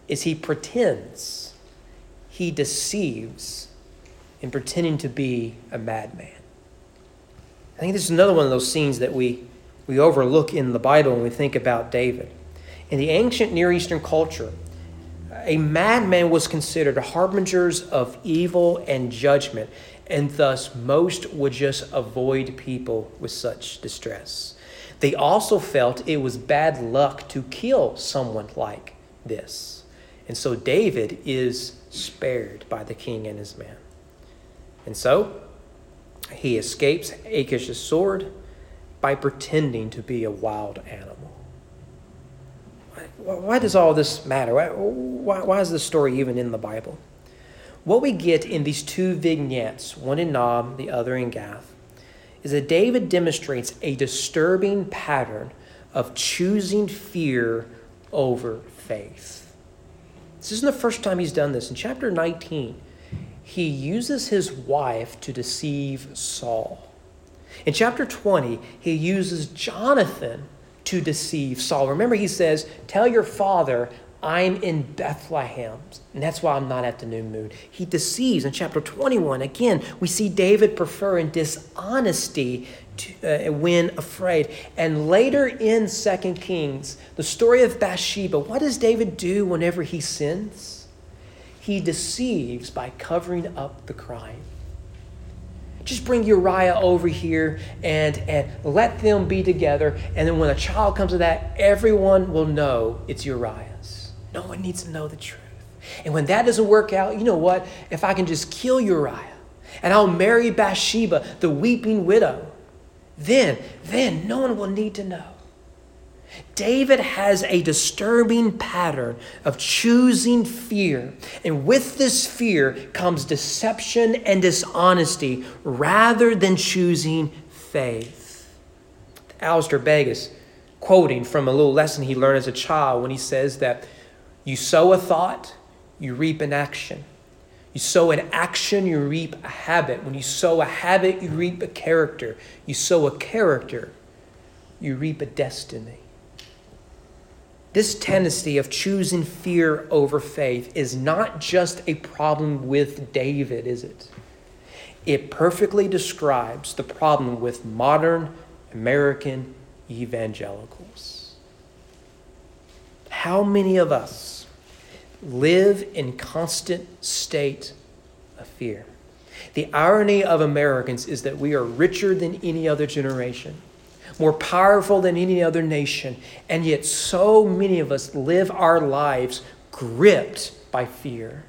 is 0.08 0.22
he 0.22 0.34
pretends, 0.34 1.52
he 2.28 2.50
deceives 2.50 3.68
in 4.40 4.50
pretending 4.50 4.96
to 4.98 5.08
be 5.08 5.56
a 5.70 5.78
madman. 5.78 6.39
I 7.80 7.82
think 7.82 7.94
this 7.94 8.04
is 8.04 8.10
another 8.10 8.34
one 8.34 8.44
of 8.44 8.50
those 8.50 8.70
scenes 8.70 8.98
that 8.98 9.14
we, 9.14 9.42
we 9.86 9.98
overlook 9.98 10.52
in 10.52 10.74
the 10.74 10.78
Bible 10.78 11.12
when 11.12 11.22
we 11.22 11.30
think 11.30 11.56
about 11.56 11.90
David. 11.90 12.30
In 12.90 12.98
the 12.98 13.08
ancient 13.08 13.54
Near 13.54 13.72
Eastern 13.72 14.00
culture, 14.00 14.52
a 15.44 15.56
madman 15.56 16.28
was 16.28 16.46
considered 16.46 16.98
harbingers 16.98 17.80
of 17.88 18.18
evil 18.22 18.84
and 18.86 19.10
judgment, 19.10 19.70
and 20.08 20.30
thus 20.32 20.74
most 20.74 21.32
would 21.32 21.54
just 21.54 21.90
avoid 21.90 22.54
people 22.58 23.10
with 23.18 23.30
such 23.30 23.80
distress. 23.80 24.56
They 24.98 25.14
also 25.14 25.58
felt 25.58 26.06
it 26.06 26.18
was 26.18 26.36
bad 26.36 26.82
luck 26.82 27.30
to 27.30 27.44
kill 27.44 27.96
someone 27.96 28.50
like 28.56 28.94
this. 29.24 29.84
And 30.28 30.36
so 30.36 30.54
David 30.54 31.16
is 31.24 31.76
spared 31.88 32.66
by 32.68 32.84
the 32.84 32.92
king 32.92 33.26
and 33.26 33.38
his 33.38 33.56
men. 33.56 33.76
And 34.84 34.94
so 34.94 35.40
he 36.32 36.56
escapes 36.56 37.12
Achish's 37.26 37.78
sword 37.78 38.32
by 39.00 39.14
pretending 39.14 39.90
to 39.90 40.02
be 40.02 40.24
a 40.24 40.30
wild 40.30 40.78
animal. 40.86 41.16
Why 43.18 43.58
does 43.58 43.74
all 43.74 43.94
this 43.94 44.24
matter? 44.26 44.54
Why, 44.54 44.68
why, 44.68 45.42
why 45.42 45.60
is 45.60 45.70
this 45.70 45.84
story 45.84 46.18
even 46.18 46.38
in 46.38 46.50
the 46.50 46.58
Bible? 46.58 46.98
What 47.84 48.02
we 48.02 48.12
get 48.12 48.44
in 48.44 48.64
these 48.64 48.82
two 48.82 49.14
vignettes, 49.14 49.96
one 49.96 50.18
in 50.18 50.32
Nob, 50.32 50.76
the 50.76 50.90
other 50.90 51.16
in 51.16 51.30
Gath, 51.30 51.72
is 52.42 52.52
that 52.52 52.68
David 52.68 53.08
demonstrates 53.08 53.74
a 53.82 53.94
disturbing 53.96 54.86
pattern 54.86 55.50
of 55.92 56.14
choosing 56.14 56.88
fear 56.88 57.66
over 58.12 58.60
faith. 58.76 59.54
This 60.38 60.52
isn't 60.52 60.66
the 60.66 60.78
first 60.78 61.02
time 61.02 61.18
he's 61.18 61.32
done 61.32 61.52
this. 61.52 61.68
In 61.68 61.76
chapter 61.76 62.10
19, 62.10 62.80
he 63.50 63.66
uses 63.66 64.28
his 64.28 64.52
wife 64.52 65.20
to 65.20 65.32
deceive 65.32 66.06
Saul. 66.14 66.88
In 67.66 67.74
chapter 67.74 68.06
20, 68.06 68.60
he 68.78 68.92
uses 68.92 69.46
Jonathan 69.46 70.44
to 70.84 71.00
deceive 71.00 71.60
Saul. 71.60 71.88
Remember, 71.88 72.14
he 72.14 72.28
says, 72.28 72.68
Tell 72.86 73.08
your 73.08 73.24
father 73.24 73.90
I'm 74.22 74.62
in 74.62 74.82
Bethlehem. 74.82 75.80
And 76.14 76.22
that's 76.22 76.44
why 76.44 76.54
I'm 76.54 76.68
not 76.68 76.84
at 76.84 77.00
the 77.00 77.06
new 77.06 77.24
moon. 77.24 77.50
He 77.68 77.84
deceives. 77.84 78.44
In 78.44 78.52
chapter 78.52 78.80
21, 78.80 79.42
again, 79.42 79.82
we 79.98 80.06
see 80.06 80.28
David 80.28 80.76
preferring 80.76 81.30
dishonesty 81.30 82.68
to, 82.98 83.48
uh, 83.48 83.52
when 83.52 83.90
afraid. 83.98 84.48
And 84.76 85.08
later 85.08 85.48
in 85.48 85.88
2 85.88 86.34
Kings, 86.34 86.98
the 87.16 87.24
story 87.24 87.64
of 87.64 87.80
Bathsheba, 87.80 88.38
what 88.38 88.60
does 88.60 88.78
David 88.78 89.16
do 89.16 89.44
whenever 89.44 89.82
he 89.82 90.00
sins? 90.00 90.79
He 91.60 91.78
deceives 91.78 92.70
by 92.70 92.90
covering 92.98 93.56
up 93.56 93.86
the 93.86 93.94
crime. 93.94 94.40
Just 95.84 96.04
bring 96.04 96.24
Uriah 96.24 96.78
over 96.80 97.08
here 97.08 97.58
and, 97.82 98.16
and 98.18 98.48
let 98.64 99.00
them 99.00 99.28
be 99.28 99.42
together. 99.42 99.98
And 100.16 100.26
then 100.26 100.38
when 100.38 100.50
a 100.50 100.54
child 100.54 100.96
comes 100.96 101.12
to 101.12 101.18
that, 101.18 101.54
everyone 101.58 102.32
will 102.32 102.46
know 102.46 103.00
it's 103.08 103.24
Uriah's. 103.24 104.12
No 104.32 104.42
one 104.42 104.62
needs 104.62 104.84
to 104.84 104.90
know 104.90 105.08
the 105.08 105.16
truth. 105.16 105.40
And 106.04 106.14
when 106.14 106.26
that 106.26 106.46
doesn't 106.46 106.66
work 106.66 106.92
out, 106.92 107.18
you 107.18 107.24
know 107.24 107.36
what? 107.36 107.66
If 107.90 108.04
I 108.04 108.14
can 108.14 108.26
just 108.26 108.50
kill 108.50 108.80
Uriah 108.80 109.36
and 109.82 109.92
I'll 109.92 110.06
marry 110.06 110.50
Bathsheba, 110.50 111.24
the 111.40 111.50
weeping 111.50 112.06
widow, 112.06 112.46
then, 113.18 113.58
then 113.84 114.26
no 114.26 114.38
one 114.38 114.56
will 114.56 114.68
need 114.68 114.94
to 114.94 115.04
know. 115.04 115.29
David 116.54 117.00
has 117.00 117.42
a 117.44 117.62
disturbing 117.62 118.58
pattern 118.58 119.16
of 119.44 119.58
choosing 119.58 120.44
fear. 120.44 121.14
And 121.44 121.64
with 121.64 121.98
this 121.98 122.26
fear 122.26 122.74
comes 122.92 123.24
deception 123.24 124.16
and 124.16 124.42
dishonesty 124.42 125.44
rather 125.64 126.34
than 126.34 126.56
choosing 126.56 127.30
faith. 127.48 128.58
Alistair 129.40 129.78
Begg, 129.78 130.16
quoting 130.80 131.24
from 131.24 131.48
a 131.48 131.52
little 131.52 131.72
lesson 131.72 132.04
he 132.04 132.14
learned 132.14 132.38
as 132.38 132.46
a 132.46 132.52
child 132.52 133.02
when 133.02 133.10
he 133.10 133.16
says 133.16 133.58
that 133.58 133.86
you 134.44 134.56
sow 134.56 134.92
a 134.92 134.98
thought, 134.98 135.54
you 135.98 136.14
reap 136.14 136.40
an 136.40 136.52
action. 136.52 137.04
You 137.72 137.80
sow 137.80 138.10
an 138.10 138.28
action, 138.32 138.86
you 138.86 138.98
reap 138.98 139.36
a 139.44 139.48
habit. 139.48 140.02
When 140.02 140.14
you 140.14 140.22
sow 140.22 140.60
a 140.60 140.64
habit, 140.64 141.22
you 141.22 141.28
reap 141.28 141.62
a 141.62 141.68
character. 141.68 142.36
You 142.66 142.74
sow 142.74 143.06
a 143.06 143.16
character, 143.16 143.92
you 144.80 144.96
reap 144.96 145.20
a 145.20 145.26
destiny. 145.26 145.99
This 147.72 147.94
tendency 147.94 148.58
of 148.58 148.68
choosing 148.68 149.22
fear 149.22 149.86
over 149.90 150.18
faith 150.18 150.72
is 150.76 150.96
not 150.96 151.40
just 151.40 151.82
a 151.86 151.94
problem 151.94 152.66
with 152.66 153.12
David, 153.12 153.66
is 153.66 153.84
it? 153.84 154.10
It 155.06 155.30
perfectly 155.30 155.86
describes 155.86 156.74
the 156.74 156.82
problem 156.82 157.40
with 157.40 157.64
modern 157.64 158.34
American 158.74 159.54
evangelicals. 159.88 161.36
How 163.08 163.44
many 163.44 163.76
of 163.76 163.92
us 163.92 164.46
live 165.22 165.86
in 165.94 166.16
constant 166.16 167.04
state 167.04 167.72
of 168.38 168.48
fear? 168.48 168.84
The 169.54 169.72
irony 169.72 170.24
of 170.24 170.40
Americans 170.40 171.06
is 171.06 171.22
that 171.22 171.38
we 171.38 171.54
are 171.54 171.64
richer 171.64 172.14
than 172.14 172.40
any 172.42 172.68
other 172.68 172.86
generation 172.86 173.60
more 174.18 174.32
powerful 174.32 175.00
than 175.00 175.16
any 175.16 175.42
other 175.42 175.62
nation. 175.62 176.16
And 176.48 176.64
yet, 176.64 176.84
so 176.84 177.46
many 177.46 177.80
of 177.80 177.92
us 177.92 178.14
live 178.14 178.50
our 178.50 178.80
lives 178.80 179.42
gripped 179.70 180.52
by 180.70 180.86
fear. 180.86 181.44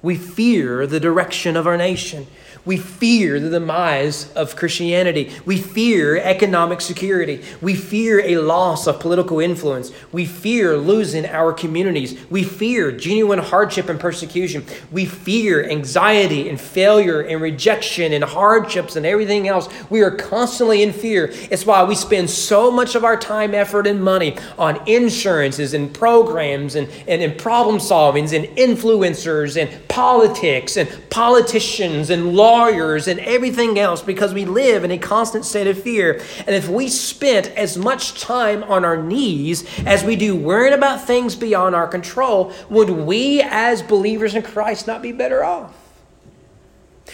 We 0.00 0.16
fear 0.16 0.86
the 0.86 1.00
direction 1.00 1.56
of 1.56 1.66
our 1.66 1.76
nation. 1.76 2.26
We 2.64 2.76
fear 2.76 3.40
the 3.40 3.50
demise 3.50 4.30
of 4.32 4.56
Christianity. 4.56 5.32
We 5.46 5.56
fear 5.56 6.18
economic 6.18 6.80
security. 6.80 7.42
We 7.62 7.74
fear 7.74 8.20
a 8.20 8.36
loss 8.38 8.86
of 8.86 9.00
political 9.00 9.40
influence. 9.40 9.90
We 10.12 10.26
fear 10.26 10.76
losing 10.76 11.24
our 11.26 11.52
communities. 11.52 12.18
We 12.28 12.44
fear 12.44 12.92
genuine 12.92 13.38
hardship 13.38 13.88
and 13.88 13.98
persecution. 13.98 14.64
We 14.92 15.06
fear 15.06 15.68
anxiety 15.68 16.48
and 16.48 16.60
failure 16.60 17.20
and 17.22 17.40
rejection 17.40 18.12
and 18.12 18.24
hardships 18.24 18.96
and 18.96 19.06
everything 19.06 19.48
else. 19.48 19.68
We 19.88 20.02
are 20.02 20.10
constantly 20.10 20.82
in 20.82 20.92
fear. 20.92 21.30
It's 21.50 21.64
why 21.64 21.84
we 21.84 21.94
spend 21.94 22.28
so 22.28 22.70
much 22.70 22.94
of 22.94 23.04
our 23.04 23.16
time, 23.16 23.54
effort, 23.54 23.86
and 23.86 24.02
money 24.02 24.36
on 24.58 24.86
insurances 24.86 25.74
and 25.74 25.92
programs 25.92 26.74
and, 26.74 26.88
and, 27.06 27.22
and 27.22 27.38
problem 27.38 27.78
solvings 27.78 28.36
and 28.36 28.44
influencers 28.56 29.60
and 29.60 29.88
politics 29.88 30.76
and 30.76 30.88
politicians 31.10 32.10
and 32.10 32.34
lawyers 32.38 33.08
and 33.08 33.18
everything 33.20 33.78
else 33.78 34.00
because 34.00 34.32
we 34.32 34.44
live 34.44 34.84
in 34.84 34.92
a 34.92 34.98
constant 34.98 35.44
state 35.44 35.66
of 35.66 35.82
fear. 35.82 36.22
And 36.46 36.54
if 36.54 36.68
we 36.68 36.88
spent 36.88 37.48
as 37.48 37.76
much 37.76 38.20
time 38.20 38.62
on 38.62 38.84
our 38.84 39.02
knees 39.02 39.68
as 39.84 40.04
we 40.04 40.14
do 40.14 40.36
worrying 40.36 40.72
about 40.72 41.04
things 41.06 41.34
beyond 41.34 41.74
our 41.74 41.88
control, 41.88 42.52
would 42.70 42.90
we 42.90 43.42
as 43.42 43.82
believers 43.82 44.34
in 44.34 44.42
Christ 44.42 44.86
not 44.86 45.02
be 45.02 45.12
better 45.12 45.42
off? 45.42 45.74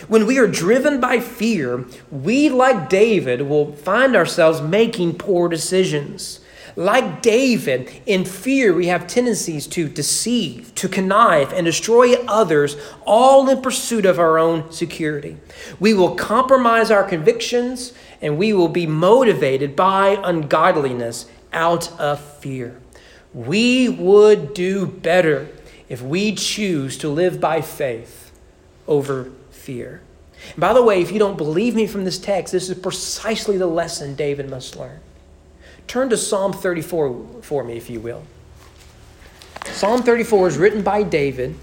When 0.08 0.26
we 0.26 0.38
are 0.38 0.48
driven 0.48 1.00
by 1.00 1.20
fear, 1.20 1.84
we, 2.10 2.48
like 2.48 2.88
David, 2.88 3.42
will 3.42 3.72
find 3.72 4.16
ourselves 4.16 4.60
making 4.60 5.18
poor 5.18 5.48
decisions. 5.48 6.40
Like 6.76 7.22
David, 7.22 7.90
in 8.04 8.24
fear, 8.24 8.74
we 8.74 8.88
have 8.88 9.06
tendencies 9.06 9.66
to 9.68 9.88
deceive, 9.88 10.74
to 10.74 10.88
connive, 10.88 11.52
and 11.52 11.64
destroy 11.64 12.14
others, 12.26 12.76
all 13.06 13.48
in 13.48 13.62
pursuit 13.62 14.04
of 14.04 14.18
our 14.18 14.38
own 14.38 14.72
security. 14.72 15.36
We 15.78 15.94
will 15.94 16.16
compromise 16.16 16.90
our 16.90 17.04
convictions, 17.04 17.92
and 18.20 18.38
we 18.38 18.52
will 18.52 18.68
be 18.68 18.86
motivated 18.88 19.76
by 19.76 20.20
ungodliness 20.24 21.26
out 21.52 21.92
of 22.00 22.20
fear. 22.20 22.80
We 23.32 23.88
would 23.88 24.52
do 24.52 24.86
better 24.86 25.48
if 25.88 26.02
we 26.02 26.34
choose 26.34 26.98
to 26.98 27.08
live 27.08 27.40
by 27.40 27.60
faith 27.60 28.32
over 28.88 29.30
fear. 29.50 30.02
And 30.50 30.60
by 30.60 30.72
the 30.72 30.82
way, 30.82 31.00
if 31.00 31.12
you 31.12 31.20
don't 31.20 31.38
believe 31.38 31.76
me 31.76 31.86
from 31.86 32.04
this 32.04 32.18
text, 32.18 32.52
this 32.52 32.68
is 32.68 32.78
precisely 32.78 33.58
the 33.58 33.66
lesson 33.66 34.16
David 34.16 34.50
must 34.50 34.76
learn. 34.76 35.00
Turn 35.86 36.08
to 36.10 36.16
Psalm 36.16 36.52
34 36.52 37.42
for 37.42 37.64
me, 37.64 37.76
if 37.76 37.88
you 37.88 38.00
will. 38.00 38.22
Psalm 39.66 40.02
34 40.02 40.48
is 40.48 40.56
written 40.58 40.82
by 40.82 41.02
David. 41.02 41.56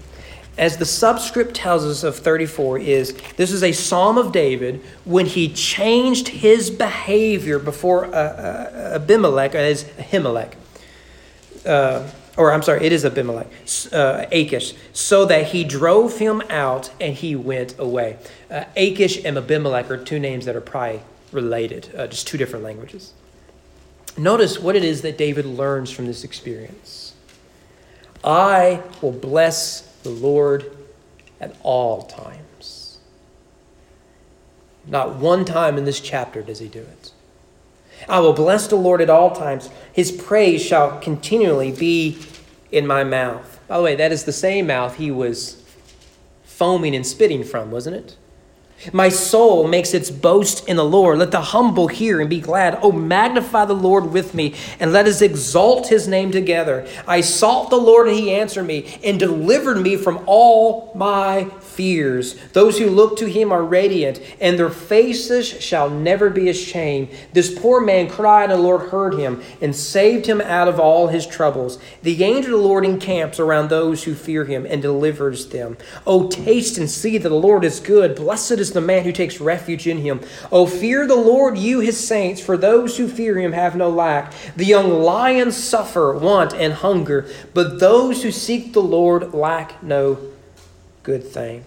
As 0.58 0.76
the 0.76 0.84
subscript 0.84 1.54
tells 1.54 1.84
us 1.84 2.04
of 2.04 2.16
34 2.16 2.78
is 2.78 3.14
this 3.36 3.50
is 3.50 3.62
a 3.62 3.72
psalm 3.72 4.18
of 4.18 4.32
David 4.32 4.82
when 5.04 5.24
he 5.24 5.48
changed 5.48 6.28
his 6.28 6.70
behavior 6.70 7.58
before 7.58 8.04
uh, 8.06 8.10
uh, 8.10 8.92
Abimelech, 8.96 9.54
as 9.54 9.84
Ahimelech. 9.84 10.52
Uh, 11.64 12.06
or 12.36 12.52
I'm 12.52 12.62
sorry, 12.62 12.84
it 12.84 12.92
is 12.92 13.04
Abimelech, 13.04 13.46
uh, 13.92 14.26
Achish, 14.30 14.74
so 14.92 15.24
that 15.26 15.48
he 15.48 15.64
drove 15.64 16.18
him 16.18 16.42
out 16.50 16.90
and 17.00 17.14
he 17.14 17.34
went 17.34 17.78
away. 17.78 18.18
Uh, 18.50 18.64
Achish 18.76 19.24
and 19.24 19.38
Abimelech 19.38 19.90
are 19.90 20.02
two 20.02 20.18
names 20.18 20.44
that 20.44 20.56
are 20.56 20.60
probably 20.60 21.00
related, 21.30 21.94
uh, 21.96 22.06
just 22.06 22.26
two 22.26 22.36
different 22.36 22.64
languages. 22.64 23.12
Notice 24.16 24.58
what 24.58 24.76
it 24.76 24.84
is 24.84 25.02
that 25.02 25.16
David 25.16 25.46
learns 25.46 25.90
from 25.90 26.06
this 26.06 26.24
experience. 26.24 27.14
I 28.22 28.82
will 29.00 29.12
bless 29.12 29.80
the 30.02 30.10
Lord 30.10 30.76
at 31.40 31.56
all 31.62 32.02
times. 32.02 32.98
Not 34.86 35.16
one 35.16 35.44
time 35.44 35.78
in 35.78 35.84
this 35.84 36.00
chapter 36.00 36.42
does 36.42 36.58
he 36.58 36.68
do 36.68 36.80
it. 36.80 37.12
I 38.08 38.20
will 38.20 38.32
bless 38.32 38.66
the 38.66 38.76
Lord 38.76 39.00
at 39.00 39.10
all 39.10 39.34
times. 39.34 39.70
His 39.92 40.10
praise 40.10 40.62
shall 40.64 40.98
continually 41.00 41.72
be 41.72 42.18
in 42.70 42.86
my 42.86 43.04
mouth. 43.04 43.60
By 43.68 43.76
the 43.76 43.82
way, 43.82 43.94
that 43.94 44.12
is 44.12 44.24
the 44.24 44.32
same 44.32 44.66
mouth 44.66 44.96
he 44.96 45.10
was 45.10 45.62
foaming 46.44 46.96
and 46.96 47.06
spitting 47.06 47.44
from, 47.44 47.70
wasn't 47.70 47.96
it? 47.96 48.16
My 48.92 49.10
soul 49.10 49.68
makes 49.68 49.94
its 49.94 50.10
boast 50.10 50.68
in 50.68 50.76
the 50.76 50.84
Lord. 50.84 51.18
Let 51.18 51.30
the 51.30 51.40
humble 51.40 51.88
hear 51.88 52.20
and 52.20 52.28
be 52.28 52.40
glad. 52.40 52.78
Oh, 52.82 52.90
magnify 52.90 53.66
the 53.66 53.74
Lord 53.74 54.12
with 54.12 54.34
me, 54.34 54.54
and 54.80 54.92
let 54.92 55.06
us 55.06 55.22
exalt 55.22 55.88
his 55.88 56.08
name 56.08 56.32
together. 56.32 56.86
I 57.06 57.20
sought 57.20 57.70
the 57.70 57.76
Lord, 57.76 58.08
and 58.08 58.16
he 58.16 58.32
answered 58.32 58.64
me, 58.64 58.98
and 59.04 59.20
delivered 59.20 59.80
me 59.80 59.96
from 59.96 60.24
all 60.26 60.90
my 60.94 61.44
fears. 61.72 62.34
Those 62.52 62.78
who 62.78 62.86
look 62.86 63.16
to 63.18 63.26
him 63.26 63.52
are 63.52 63.64
radiant, 63.64 64.20
and 64.40 64.58
their 64.58 64.70
faces 64.70 65.46
shall 65.46 65.88
never 65.90 66.30
be 66.30 66.48
ashamed. 66.48 67.08
This 67.32 67.56
poor 67.58 67.80
man 67.80 68.08
cried, 68.08 68.50
and 68.50 68.58
the 68.58 68.62
Lord 68.62 68.90
heard 68.90 69.14
him, 69.14 69.42
and 69.60 69.74
saved 69.74 70.26
him 70.26 70.40
out 70.40 70.68
of 70.68 70.78
all 70.78 71.08
his 71.08 71.26
troubles. 71.26 71.78
The 72.02 72.22
angel 72.22 72.54
of 72.54 72.62
the 72.62 72.68
Lord 72.68 72.84
encamps 72.84 73.40
around 73.40 73.68
those 73.68 74.04
who 74.04 74.14
fear 74.14 74.44
him, 74.44 74.66
and 74.66 74.82
delivers 74.82 75.48
them. 75.48 75.76
Oh, 76.06 76.28
taste 76.28 76.78
and 76.78 76.90
see 76.90 77.18
that 77.18 77.28
the 77.28 77.34
Lord 77.34 77.64
is 77.64 77.80
good. 77.80 78.16
Blessed 78.16 78.52
is 78.52 78.72
the 78.72 78.80
man 78.80 79.04
who 79.04 79.12
takes 79.12 79.40
refuge 79.40 79.86
in 79.86 79.98
him. 79.98 80.20
Oh, 80.50 80.66
fear 80.66 81.06
the 81.06 81.16
Lord, 81.16 81.58
you 81.58 81.80
his 81.80 81.98
saints, 82.06 82.40
for 82.40 82.56
those 82.56 82.96
who 82.96 83.08
fear 83.08 83.38
him 83.38 83.52
have 83.52 83.76
no 83.76 83.88
lack. 83.88 84.32
The 84.56 84.64
young 84.64 85.02
lions 85.02 85.56
suffer 85.56 86.16
want 86.16 86.54
and 86.54 86.72
hunger, 86.72 87.26
but 87.54 87.80
those 87.80 88.22
who 88.22 88.30
seek 88.30 88.72
the 88.72 88.82
Lord 88.82 89.34
lack 89.34 89.82
no 89.82 90.31
good 91.02 91.24
thing. 91.24 91.64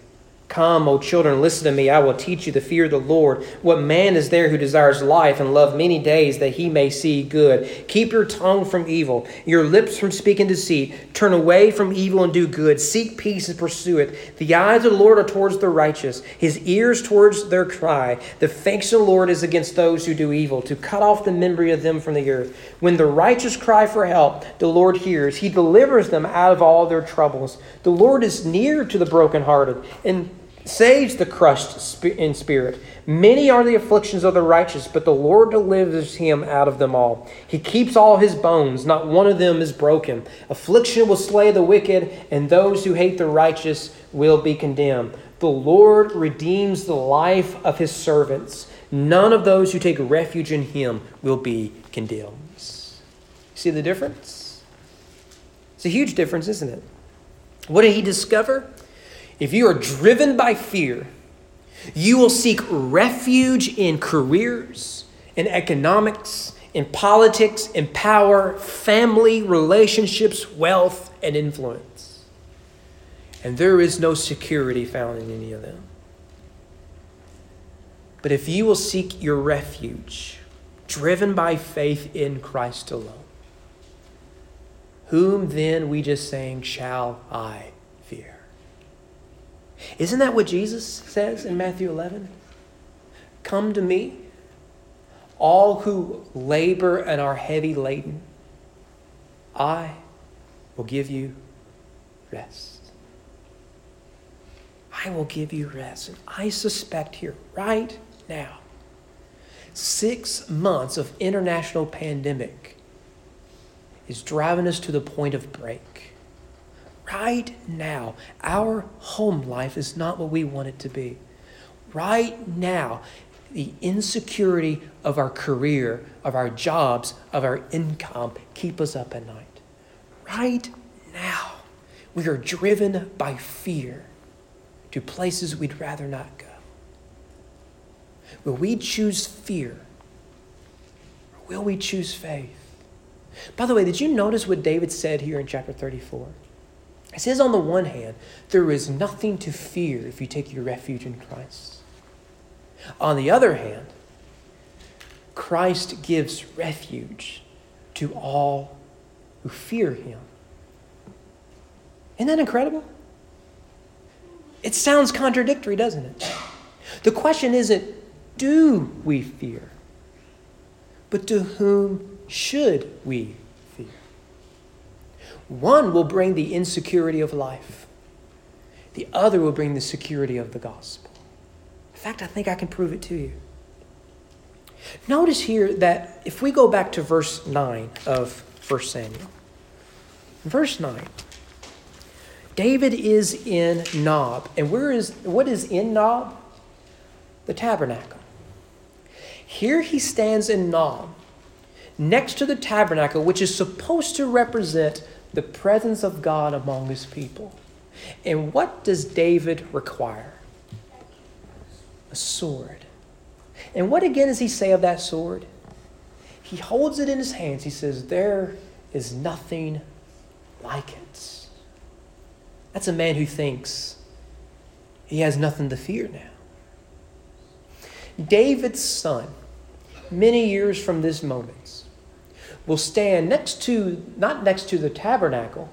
Come, 0.47 0.87
O 0.87 0.99
children, 0.99 1.41
listen 1.41 1.65
to 1.65 1.71
me. 1.71 1.89
I 1.89 1.99
will 1.99 2.13
teach 2.13 2.45
you 2.45 2.53
the 2.53 2.61
fear 2.61 2.85
of 2.85 2.91
the 2.91 2.97
Lord. 2.97 3.43
What 3.63 3.81
man 3.81 4.15
is 4.15 4.29
there 4.29 4.47
who 4.47 4.57
desires 4.57 5.01
life 5.01 5.39
and 5.39 5.53
love 5.53 5.75
many 5.75 5.97
days 5.97 6.37
that 6.37 6.53
he 6.53 6.69
may 6.69 6.91
see 6.91 7.23
good? 7.23 7.87
Keep 7.87 8.11
your 8.11 8.25
tongue 8.25 8.63
from 8.63 8.87
evil, 8.87 9.27
your 9.45 9.63
lips 9.63 9.97
from 9.97 10.11
speaking 10.11 10.47
deceit. 10.47 11.13
Turn 11.13 11.33
away 11.33 11.71
from 11.71 11.91
evil 11.91 12.23
and 12.23 12.31
do 12.31 12.47
good. 12.47 12.79
Seek 12.79 13.17
peace 13.17 13.49
and 13.49 13.57
pursue 13.57 13.97
it. 13.97 14.37
The 14.37 14.53
eyes 14.53 14.85
of 14.85 14.93
the 14.93 14.97
Lord 14.97 15.17
are 15.17 15.23
towards 15.23 15.57
the 15.57 15.67
righteous, 15.67 16.23
his 16.23 16.59
ears 16.59 17.01
towards 17.01 17.49
their 17.49 17.65
cry. 17.65 18.19
The 18.39 18.47
face 18.47 18.93
of 18.93 18.99
the 18.99 19.05
Lord 19.05 19.31
is 19.31 19.43
against 19.43 19.75
those 19.75 20.05
who 20.05 20.13
do 20.13 20.31
evil, 20.31 20.61
to 20.61 20.75
cut 20.75 21.01
off 21.01 21.25
the 21.25 21.31
memory 21.31 21.71
of 21.71 21.81
them 21.81 21.99
from 21.99 22.13
the 22.13 22.29
earth. 22.29 22.55
When 22.79 22.97
the 22.97 23.07
righteous 23.07 23.57
cry 23.57 23.87
for 23.87 24.05
help, 24.05 24.45
the 24.59 24.67
Lord 24.67 24.97
hears. 24.97 25.37
He 25.37 25.49
delivers 25.49 26.11
them 26.11 26.25
out 26.25 26.53
of 26.53 26.61
all 26.61 26.85
their 26.85 27.01
troubles. 27.01 27.57
The 27.83 27.89
Lord 27.89 28.23
is 28.23 28.45
near 28.45 28.85
to 28.85 28.97
the 28.97 29.05
brokenhearted 29.05 29.83
and 30.05 30.29
saves 30.65 31.15
the 31.15 31.25
crushed 31.25 32.03
in 32.03 32.33
spirit. 32.33 32.79
Many 33.05 33.49
are 33.49 33.63
the 33.63 33.75
afflictions 33.75 34.23
of 34.23 34.33
the 34.33 34.41
righteous, 34.41 34.87
but 34.87 35.05
the 35.05 35.13
Lord 35.13 35.51
delivers 35.51 36.15
him 36.15 36.43
out 36.43 36.67
of 36.67 36.79
them 36.79 36.95
all. 36.95 37.29
He 37.47 37.59
keeps 37.59 37.95
all 37.95 38.17
his 38.17 38.35
bones, 38.35 38.85
not 38.85 39.07
one 39.07 39.27
of 39.27 39.37
them 39.37 39.61
is 39.61 39.71
broken. 39.71 40.25
Affliction 40.49 41.07
will 41.07 41.15
slay 41.15 41.51
the 41.51 41.63
wicked, 41.63 42.11
and 42.31 42.49
those 42.49 42.83
who 42.83 42.93
hate 42.93 43.17
the 43.17 43.27
righteous 43.27 43.95
will 44.11 44.41
be 44.41 44.55
condemned. 44.55 45.15
The 45.39 45.47
Lord 45.47 46.13
redeems 46.13 46.85
the 46.85 46.95
life 46.95 47.63
of 47.63 47.77
his 47.77 47.91
servants. 47.91 48.67
None 48.91 49.33
of 49.33 49.45
those 49.45 49.71
who 49.71 49.79
take 49.79 49.97
refuge 49.99 50.51
in 50.51 50.63
him 50.63 51.01
will 51.21 51.37
be 51.37 51.73
condemned. 51.91 52.39
See 52.57 53.69
the 53.69 53.81
difference? 53.81 54.61
It's 55.75 55.85
a 55.85 55.89
huge 55.89 56.15
difference, 56.15 56.47
isn't 56.47 56.69
it? 56.69 56.83
What 57.67 57.83
did 57.83 57.93
he 57.93 58.01
discover? 58.01 58.69
If 59.39 59.53
you 59.53 59.67
are 59.67 59.73
driven 59.73 60.37
by 60.37 60.53
fear, 60.55 61.07
you 61.93 62.17
will 62.17 62.29
seek 62.29 62.61
refuge 62.69 63.77
in 63.77 63.99
careers, 63.99 65.05
in 65.35 65.47
economics, 65.47 66.53
in 66.73 66.85
politics, 66.85 67.67
in 67.71 67.87
power, 67.87 68.57
family, 68.57 69.41
relationships, 69.41 70.51
wealth, 70.51 71.13
and 71.21 71.35
influence. 71.35 72.23
And 73.43 73.57
there 73.57 73.79
is 73.79 73.99
no 73.99 74.13
security 74.13 74.85
found 74.85 75.19
in 75.19 75.29
any 75.29 75.53
of 75.53 75.61
them. 75.61 75.83
But 78.21 78.31
if 78.31 78.49
you 78.49 78.65
will 78.65 78.75
seek 78.75 79.21
your 79.21 79.35
refuge, 79.35 80.39
driven 80.87 81.35
by 81.35 81.57
faith 81.57 82.15
in 82.15 82.39
Christ 82.39 82.89
alone, 82.89 83.23
whom 85.07 85.49
then 85.49 85.89
we 85.89 86.01
just 86.01 86.29
sang, 86.29 86.63
shall 86.63 87.19
I? 87.31 87.71
Isn't 89.97 90.19
that 90.19 90.33
what 90.33 90.47
Jesus 90.47 90.85
says 90.85 91.45
in 91.45 91.57
Matthew 91.57 91.89
11? 91.89 92.29
Come 93.43 93.73
to 93.73 93.81
me, 93.81 94.17
all 95.37 95.81
who 95.81 96.25
labor 96.33 96.97
and 96.97 97.21
are 97.21 97.35
heavy 97.35 97.75
laden. 97.75 98.21
I 99.55 99.95
will 100.75 100.85
give 100.85 101.09
you 101.09 101.35
rest. 102.31 102.91
I 105.05 105.09
will 105.09 105.25
give 105.25 105.53
you 105.53 105.67
rest. 105.69 106.09
And 106.09 106.17
I 106.27 106.49
suspect 106.49 107.15
here, 107.15 107.35
right 107.53 107.97
now, 108.27 108.59
six 109.73 110.49
months 110.49 110.97
of 110.97 111.15
international 111.19 111.85
pandemic 111.85 112.77
is 114.07 114.21
driving 114.21 114.67
us 114.67 114.79
to 114.81 114.91
the 114.91 115.01
point 115.01 115.33
of 115.33 115.51
break. 115.51 115.94
Right 117.11 117.55
now, 117.67 118.15
our 118.41 118.85
home 118.99 119.43
life 119.43 119.77
is 119.77 119.95
not 119.95 120.17
what 120.17 120.31
we 120.31 120.43
want 120.43 120.67
it 120.67 120.79
to 120.79 120.89
be. 120.89 121.17
Right 121.93 122.47
now, 122.47 123.01
the 123.51 123.73
insecurity 123.81 124.81
of 125.03 125.17
our 125.17 125.29
career, 125.29 126.03
of 126.23 126.35
our 126.35 126.49
jobs, 126.49 127.13
of 127.31 127.43
our 127.43 127.63
income 127.71 128.33
keep 128.53 128.81
us 128.81 128.95
up 128.95 129.15
at 129.15 129.25
night. 129.25 129.61
Right 130.27 130.69
now, 131.13 131.53
we 132.13 132.27
are 132.27 132.37
driven 132.37 133.11
by 133.17 133.35
fear 133.35 134.05
to 134.91 134.99
places 134.99 135.55
we'd 135.55 135.79
rather 135.79 136.07
not 136.07 136.37
go. 136.37 136.45
Will 138.43 138.55
we 138.55 138.75
choose 138.75 139.25
fear? 139.25 139.79
Or 141.33 141.47
will 141.47 141.63
we 141.63 141.77
choose 141.77 142.13
faith? 142.13 142.49
By 143.55 143.65
the 143.65 143.75
way, 143.75 143.85
did 143.85 144.01
you 144.01 144.07
notice 144.07 144.47
what 144.47 144.63
David 144.63 144.91
said 144.91 145.21
here 145.21 145.39
in 145.39 145.47
chapter 145.47 145.71
34? 145.71 146.27
It 147.15 147.21
says, 147.21 147.39
on 147.39 147.53
the 147.53 147.57
one 147.57 147.85
hand, 147.85 148.15
there 148.49 148.69
is 148.69 148.89
nothing 148.89 149.37
to 149.37 149.51
fear 149.51 150.05
if 150.05 150.19
you 150.19 150.27
take 150.27 150.51
your 150.51 150.63
refuge 150.63 151.05
in 151.05 151.19
Christ. 151.19 151.77
On 152.99 153.15
the 153.15 153.31
other 153.31 153.55
hand, 153.55 153.87
Christ 155.33 156.03
gives 156.03 156.45
refuge 156.57 157.41
to 157.95 158.13
all 158.13 158.77
who 159.43 159.49
fear 159.49 159.91
him. 159.91 160.19
Isn't 162.17 162.27
that 162.27 162.39
incredible? 162.39 162.83
It 164.61 164.75
sounds 164.75 165.13
contradictory, 165.13 165.77
doesn't 165.77 166.05
it? 166.05 166.31
The 167.03 167.11
question 167.11 167.53
isn't, 167.53 167.93
do 168.37 168.91
we 169.05 169.21
fear? 169.21 169.69
But 171.09 171.27
to 171.27 171.39
whom 171.39 172.17
should 172.27 172.91
we? 173.05 173.35
One 175.47 175.93
will 175.93 176.03
bring 176.03 176.33
the 176.33 176.53
insecurity 176.53 177.21
of 177.21 177.33
life, 177.33 177.85
the 178.93 179.07
other 179.13 179.39
will 179.39 179.51
bring 179.51 179.73
the 179.73 179.81
security 179.81 180.37
of 180.37 180.53
the 180.53 180.59
gospel. 180.59 181.11
In 181.93 181.99
fact, 181.99 182.21
I 182.21 182.27
think 182.27 182.47
I 182.47 182.55
can 182.55 182.67
prove 182.67 182.93
it 182.93 183.01
to 183.03 183.15
you. 183.15 183.33
Notice 185.07 185.41
here 185.41 185.73
that 185.75 186.21
if 186.25 186.41
we 186.41 186.51
go 186.51 186.67
back 186.67 186.91
to 186.93 187.01
verse 187.01 187.45
9 187.45 187.89
of 188.05 188.43
1 188.69 188.81
Samuel, 188.81 189.29
verse 190.43 190.79
9, 190.79 191.01
David 192.55 192.93
is 192.93 193.45
in 193.45 193.83
Nob. 194.03 194.49
And 194.55 194.71
where 194.71 194.91
is 194.91 195.11
what 195.23 195.47
is 195.47 195.65
in 195.65 195.93
Nob? 195.93 196.37
The 197.45 197.53
tabernacle. 197.53 198.19
Here 199.45 199.81
he 199.81 199.99
stands 199.99 200.49
in 200.49 200.69
Nob, 200.69 201.13
next 201.97 202.37
to 202.39 202.45
the 202.45 202.55
tabernacle, 202.55 203.23
which 203.23 203.41
is 203.41 203.55
supposed 203.55 204.15
to 204.15 204.25
represent 204.25 205.05
the 205.35 205.41
presence 205.41 206.03
of 206.03 206.21
God 206.21 206.53
among 206.53 206.87
his 206.87 207.05
people. 207.05 207.53
And 208.23 208.53
what 208.53 208.83
does 208.83 209.05
David 209.05 209.67
require? 209.73 210.33
A 212.11 212.15
sword. 212.15 212.85
And 213.73 213.91
what 213.91 214.03
again 214.03 214.27
does 214.27 214.39
he 214.39 214.47
say 214.47 214.71
of 214.71 214.81
that 214.81 214.99
sword? 214.99 215.45
He 216.41 216.57
holds 216.57 216.99
it 216.99 217.09
in 217.09 217.17
his 217.17 217.33
hands. 217.33 217.63
He 217.63 217.69
says, 217.69 218.07
There 218.07 218.55
is 218.93 219.13
nothing 219.13 219.81
like 220.63 220.91
it. 220.91 221.47
That's 222.73 222.87
a 222.87 222.93
man 222.93 223.15
who 223.15 223.25
thinks 223.25 223.97
he 225.05 225.21
has 225.21 225.37
nothing 225.37 225.69
to 225.69 225.77
fear 225.77 226.09
now. 226.09 226.29
David's 228.23 228.81
son, 228.81 229.27
many 230.11 230.49
years 230.49 230.81
from 230.83 231.01
this 231.01 231.23
moment, 231.23 231.84
will 232.65 232.77
stand 232.77 233.29
next 233.29 233.61
to, 233.63 234.03
not 234.17 234.43
next 234.43 234.69
to 234.69 234.77
the 234.77 234.89
tabernacle, 234.89 235.69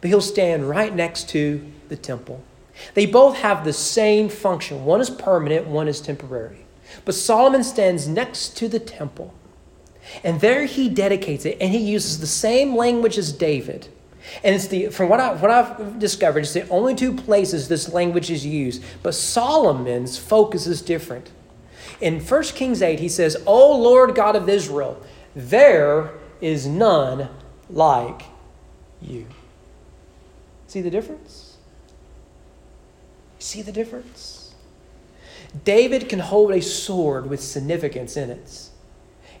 but 0.00 0.08
he'll 0.08 0.20
stand 0.20 0.68
right 0.68 0.94
next 0.94 1.28
to 1.30 1.64
the 1.88 1.96
temple. 1.96 2.42
They 2.94 3.06
both 3.06 3.36
have 3.38 3.64
the 3.64 3.72
same 3.72 4.28
function. 4.28 4.84
One 4.84 5.00
is 5.00 5.10
permanent, 5.10 5.66
one 5.66 5.88
is 5.88 6.00
temporary. 6.00 6.66
But 7.04 7.14
Solomon 7.14 7.64
stands 7.64 8.08
next 8.08 8.56
to 8.58 8.68
the 8.68 8.78
temple. 8.78 9.34
And 10.24 10.40
there 10.40 10.64
he 10.64 10.88
dedicates 10.88 11.44
it, 11.44 11.58
and 11.60 11.70
he 11.72 11.78
uses 11.78 12.20
the 12.20 12.26
same 12.26 12.76
language 12.76 13.18
as 13.18 13.32
David. 13.32 13.88
And 14.42 14.54
it's 14.54 14.66
the 14.68 14.88
from 14.88 15.08
what 15.08 15.20
I 15.20 15.34
what 15.34 15.50
I've 15.50 15.98
discovered, 15.98 16.40
it's 16.40 16.52
the 16.52 16.68
only 16.68 16.94
two 16.94 17.14
places 17.14 17.68
this 17.68 17.92
language 17.92 18.30
is 18.30 18.44
used. 18.44 18.82
But 19.02 19.14
Solomon's 19.14 20.18
focus 20.18 20.66
is 20.66 20.82
different. 20.82 21.30
In 22.00 22.20
1 22.20 22.42
Kings 22.44 22.80
8, 22.80 23.00
he 23.00 23.08
says, 23.08 23.36
O 23.46 23.76
Lord 23.76 24.14
God 24.14 24.36
of 24.36 24.48
Israel, 24.48 25.02
there 25.34 26.10
is 26.40 26.66
none 26.66 27.28
like 27.70 28.22
you. 29.00 29.26
See 30.66 30.80
the 30.80 30.90
difference? 30.90 31.56
See 33.38 33.62
the 33.62 33.72
difference? 33.72 34.54
David 35.64 36.08
can 36.08 36.18
hold 36.18 36.52
a 36.52 36.60
sword 36.60 37.28
with 37.28 37.42
significance 37.42 38.16
in 38.16 38.30
it. 38.30 38.68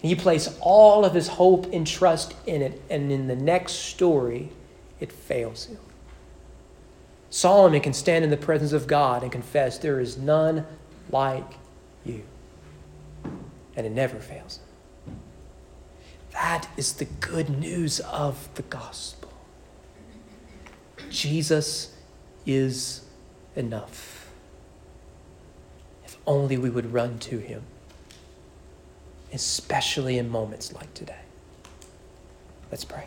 And 0.00 0.08
he 0.08 0.14
placed 0.14 0.56
all 0.60 1.04
of 1.04 1.14
his 1.14 1.28
hope 1.28 1.72
and 1.72 1.86
trust 1.86 2.34
in 2.46 2.62
it. 2.62 2.80
And 2.88 3.10
in 3.10 3.26
the 3.26 3.36
next 3.36 3.72
story, 3.72 4.50
it 5.00 5.12
fails 5.12 5.66
him. 5.66 5.78
Solomon 7.30 7.80
can 7.80 7.92
stand 7.92 8.24
in 8.24 8.30
the 8.30 8.36
presence 8.36 8.72
of 8.72 8.86
God 8.86 9.22
and 9.22 9.30
confess, 9.30 9.78
There 9.78 10.00
is 10.00 10.16
none 10.16 10.66
like 11.10 11.54
you 12.04 12.22
and 13.78 13.86
it 13.86 13.92
never 13.92 14.18
fails. 14.18 14.58
That 16.38 16.68
is 16.76 16.92
the 16.92 17.04
good 17.04 17.50
news 17.50 17.98
of 17.98 18.48
the 18.54 18.62
gospel. 18.62 19.32
Jesus 21.10 21.92
is 22.46 23.02
enough. 23.56 24.30
If 26.04 26.16
only 26.28 26.56
we 26.56 26.70
would 26.70 26.92
run 26.92 27.18
to 27.18 27.38
him, 27.38 27.64
especially 29.32 30.16
in 30.16 30.30
moments 30.30 30.72
like 30.72 30.94
today. 30.94 31.22
Let's 32.70 32.84
pray. 32.84 33.06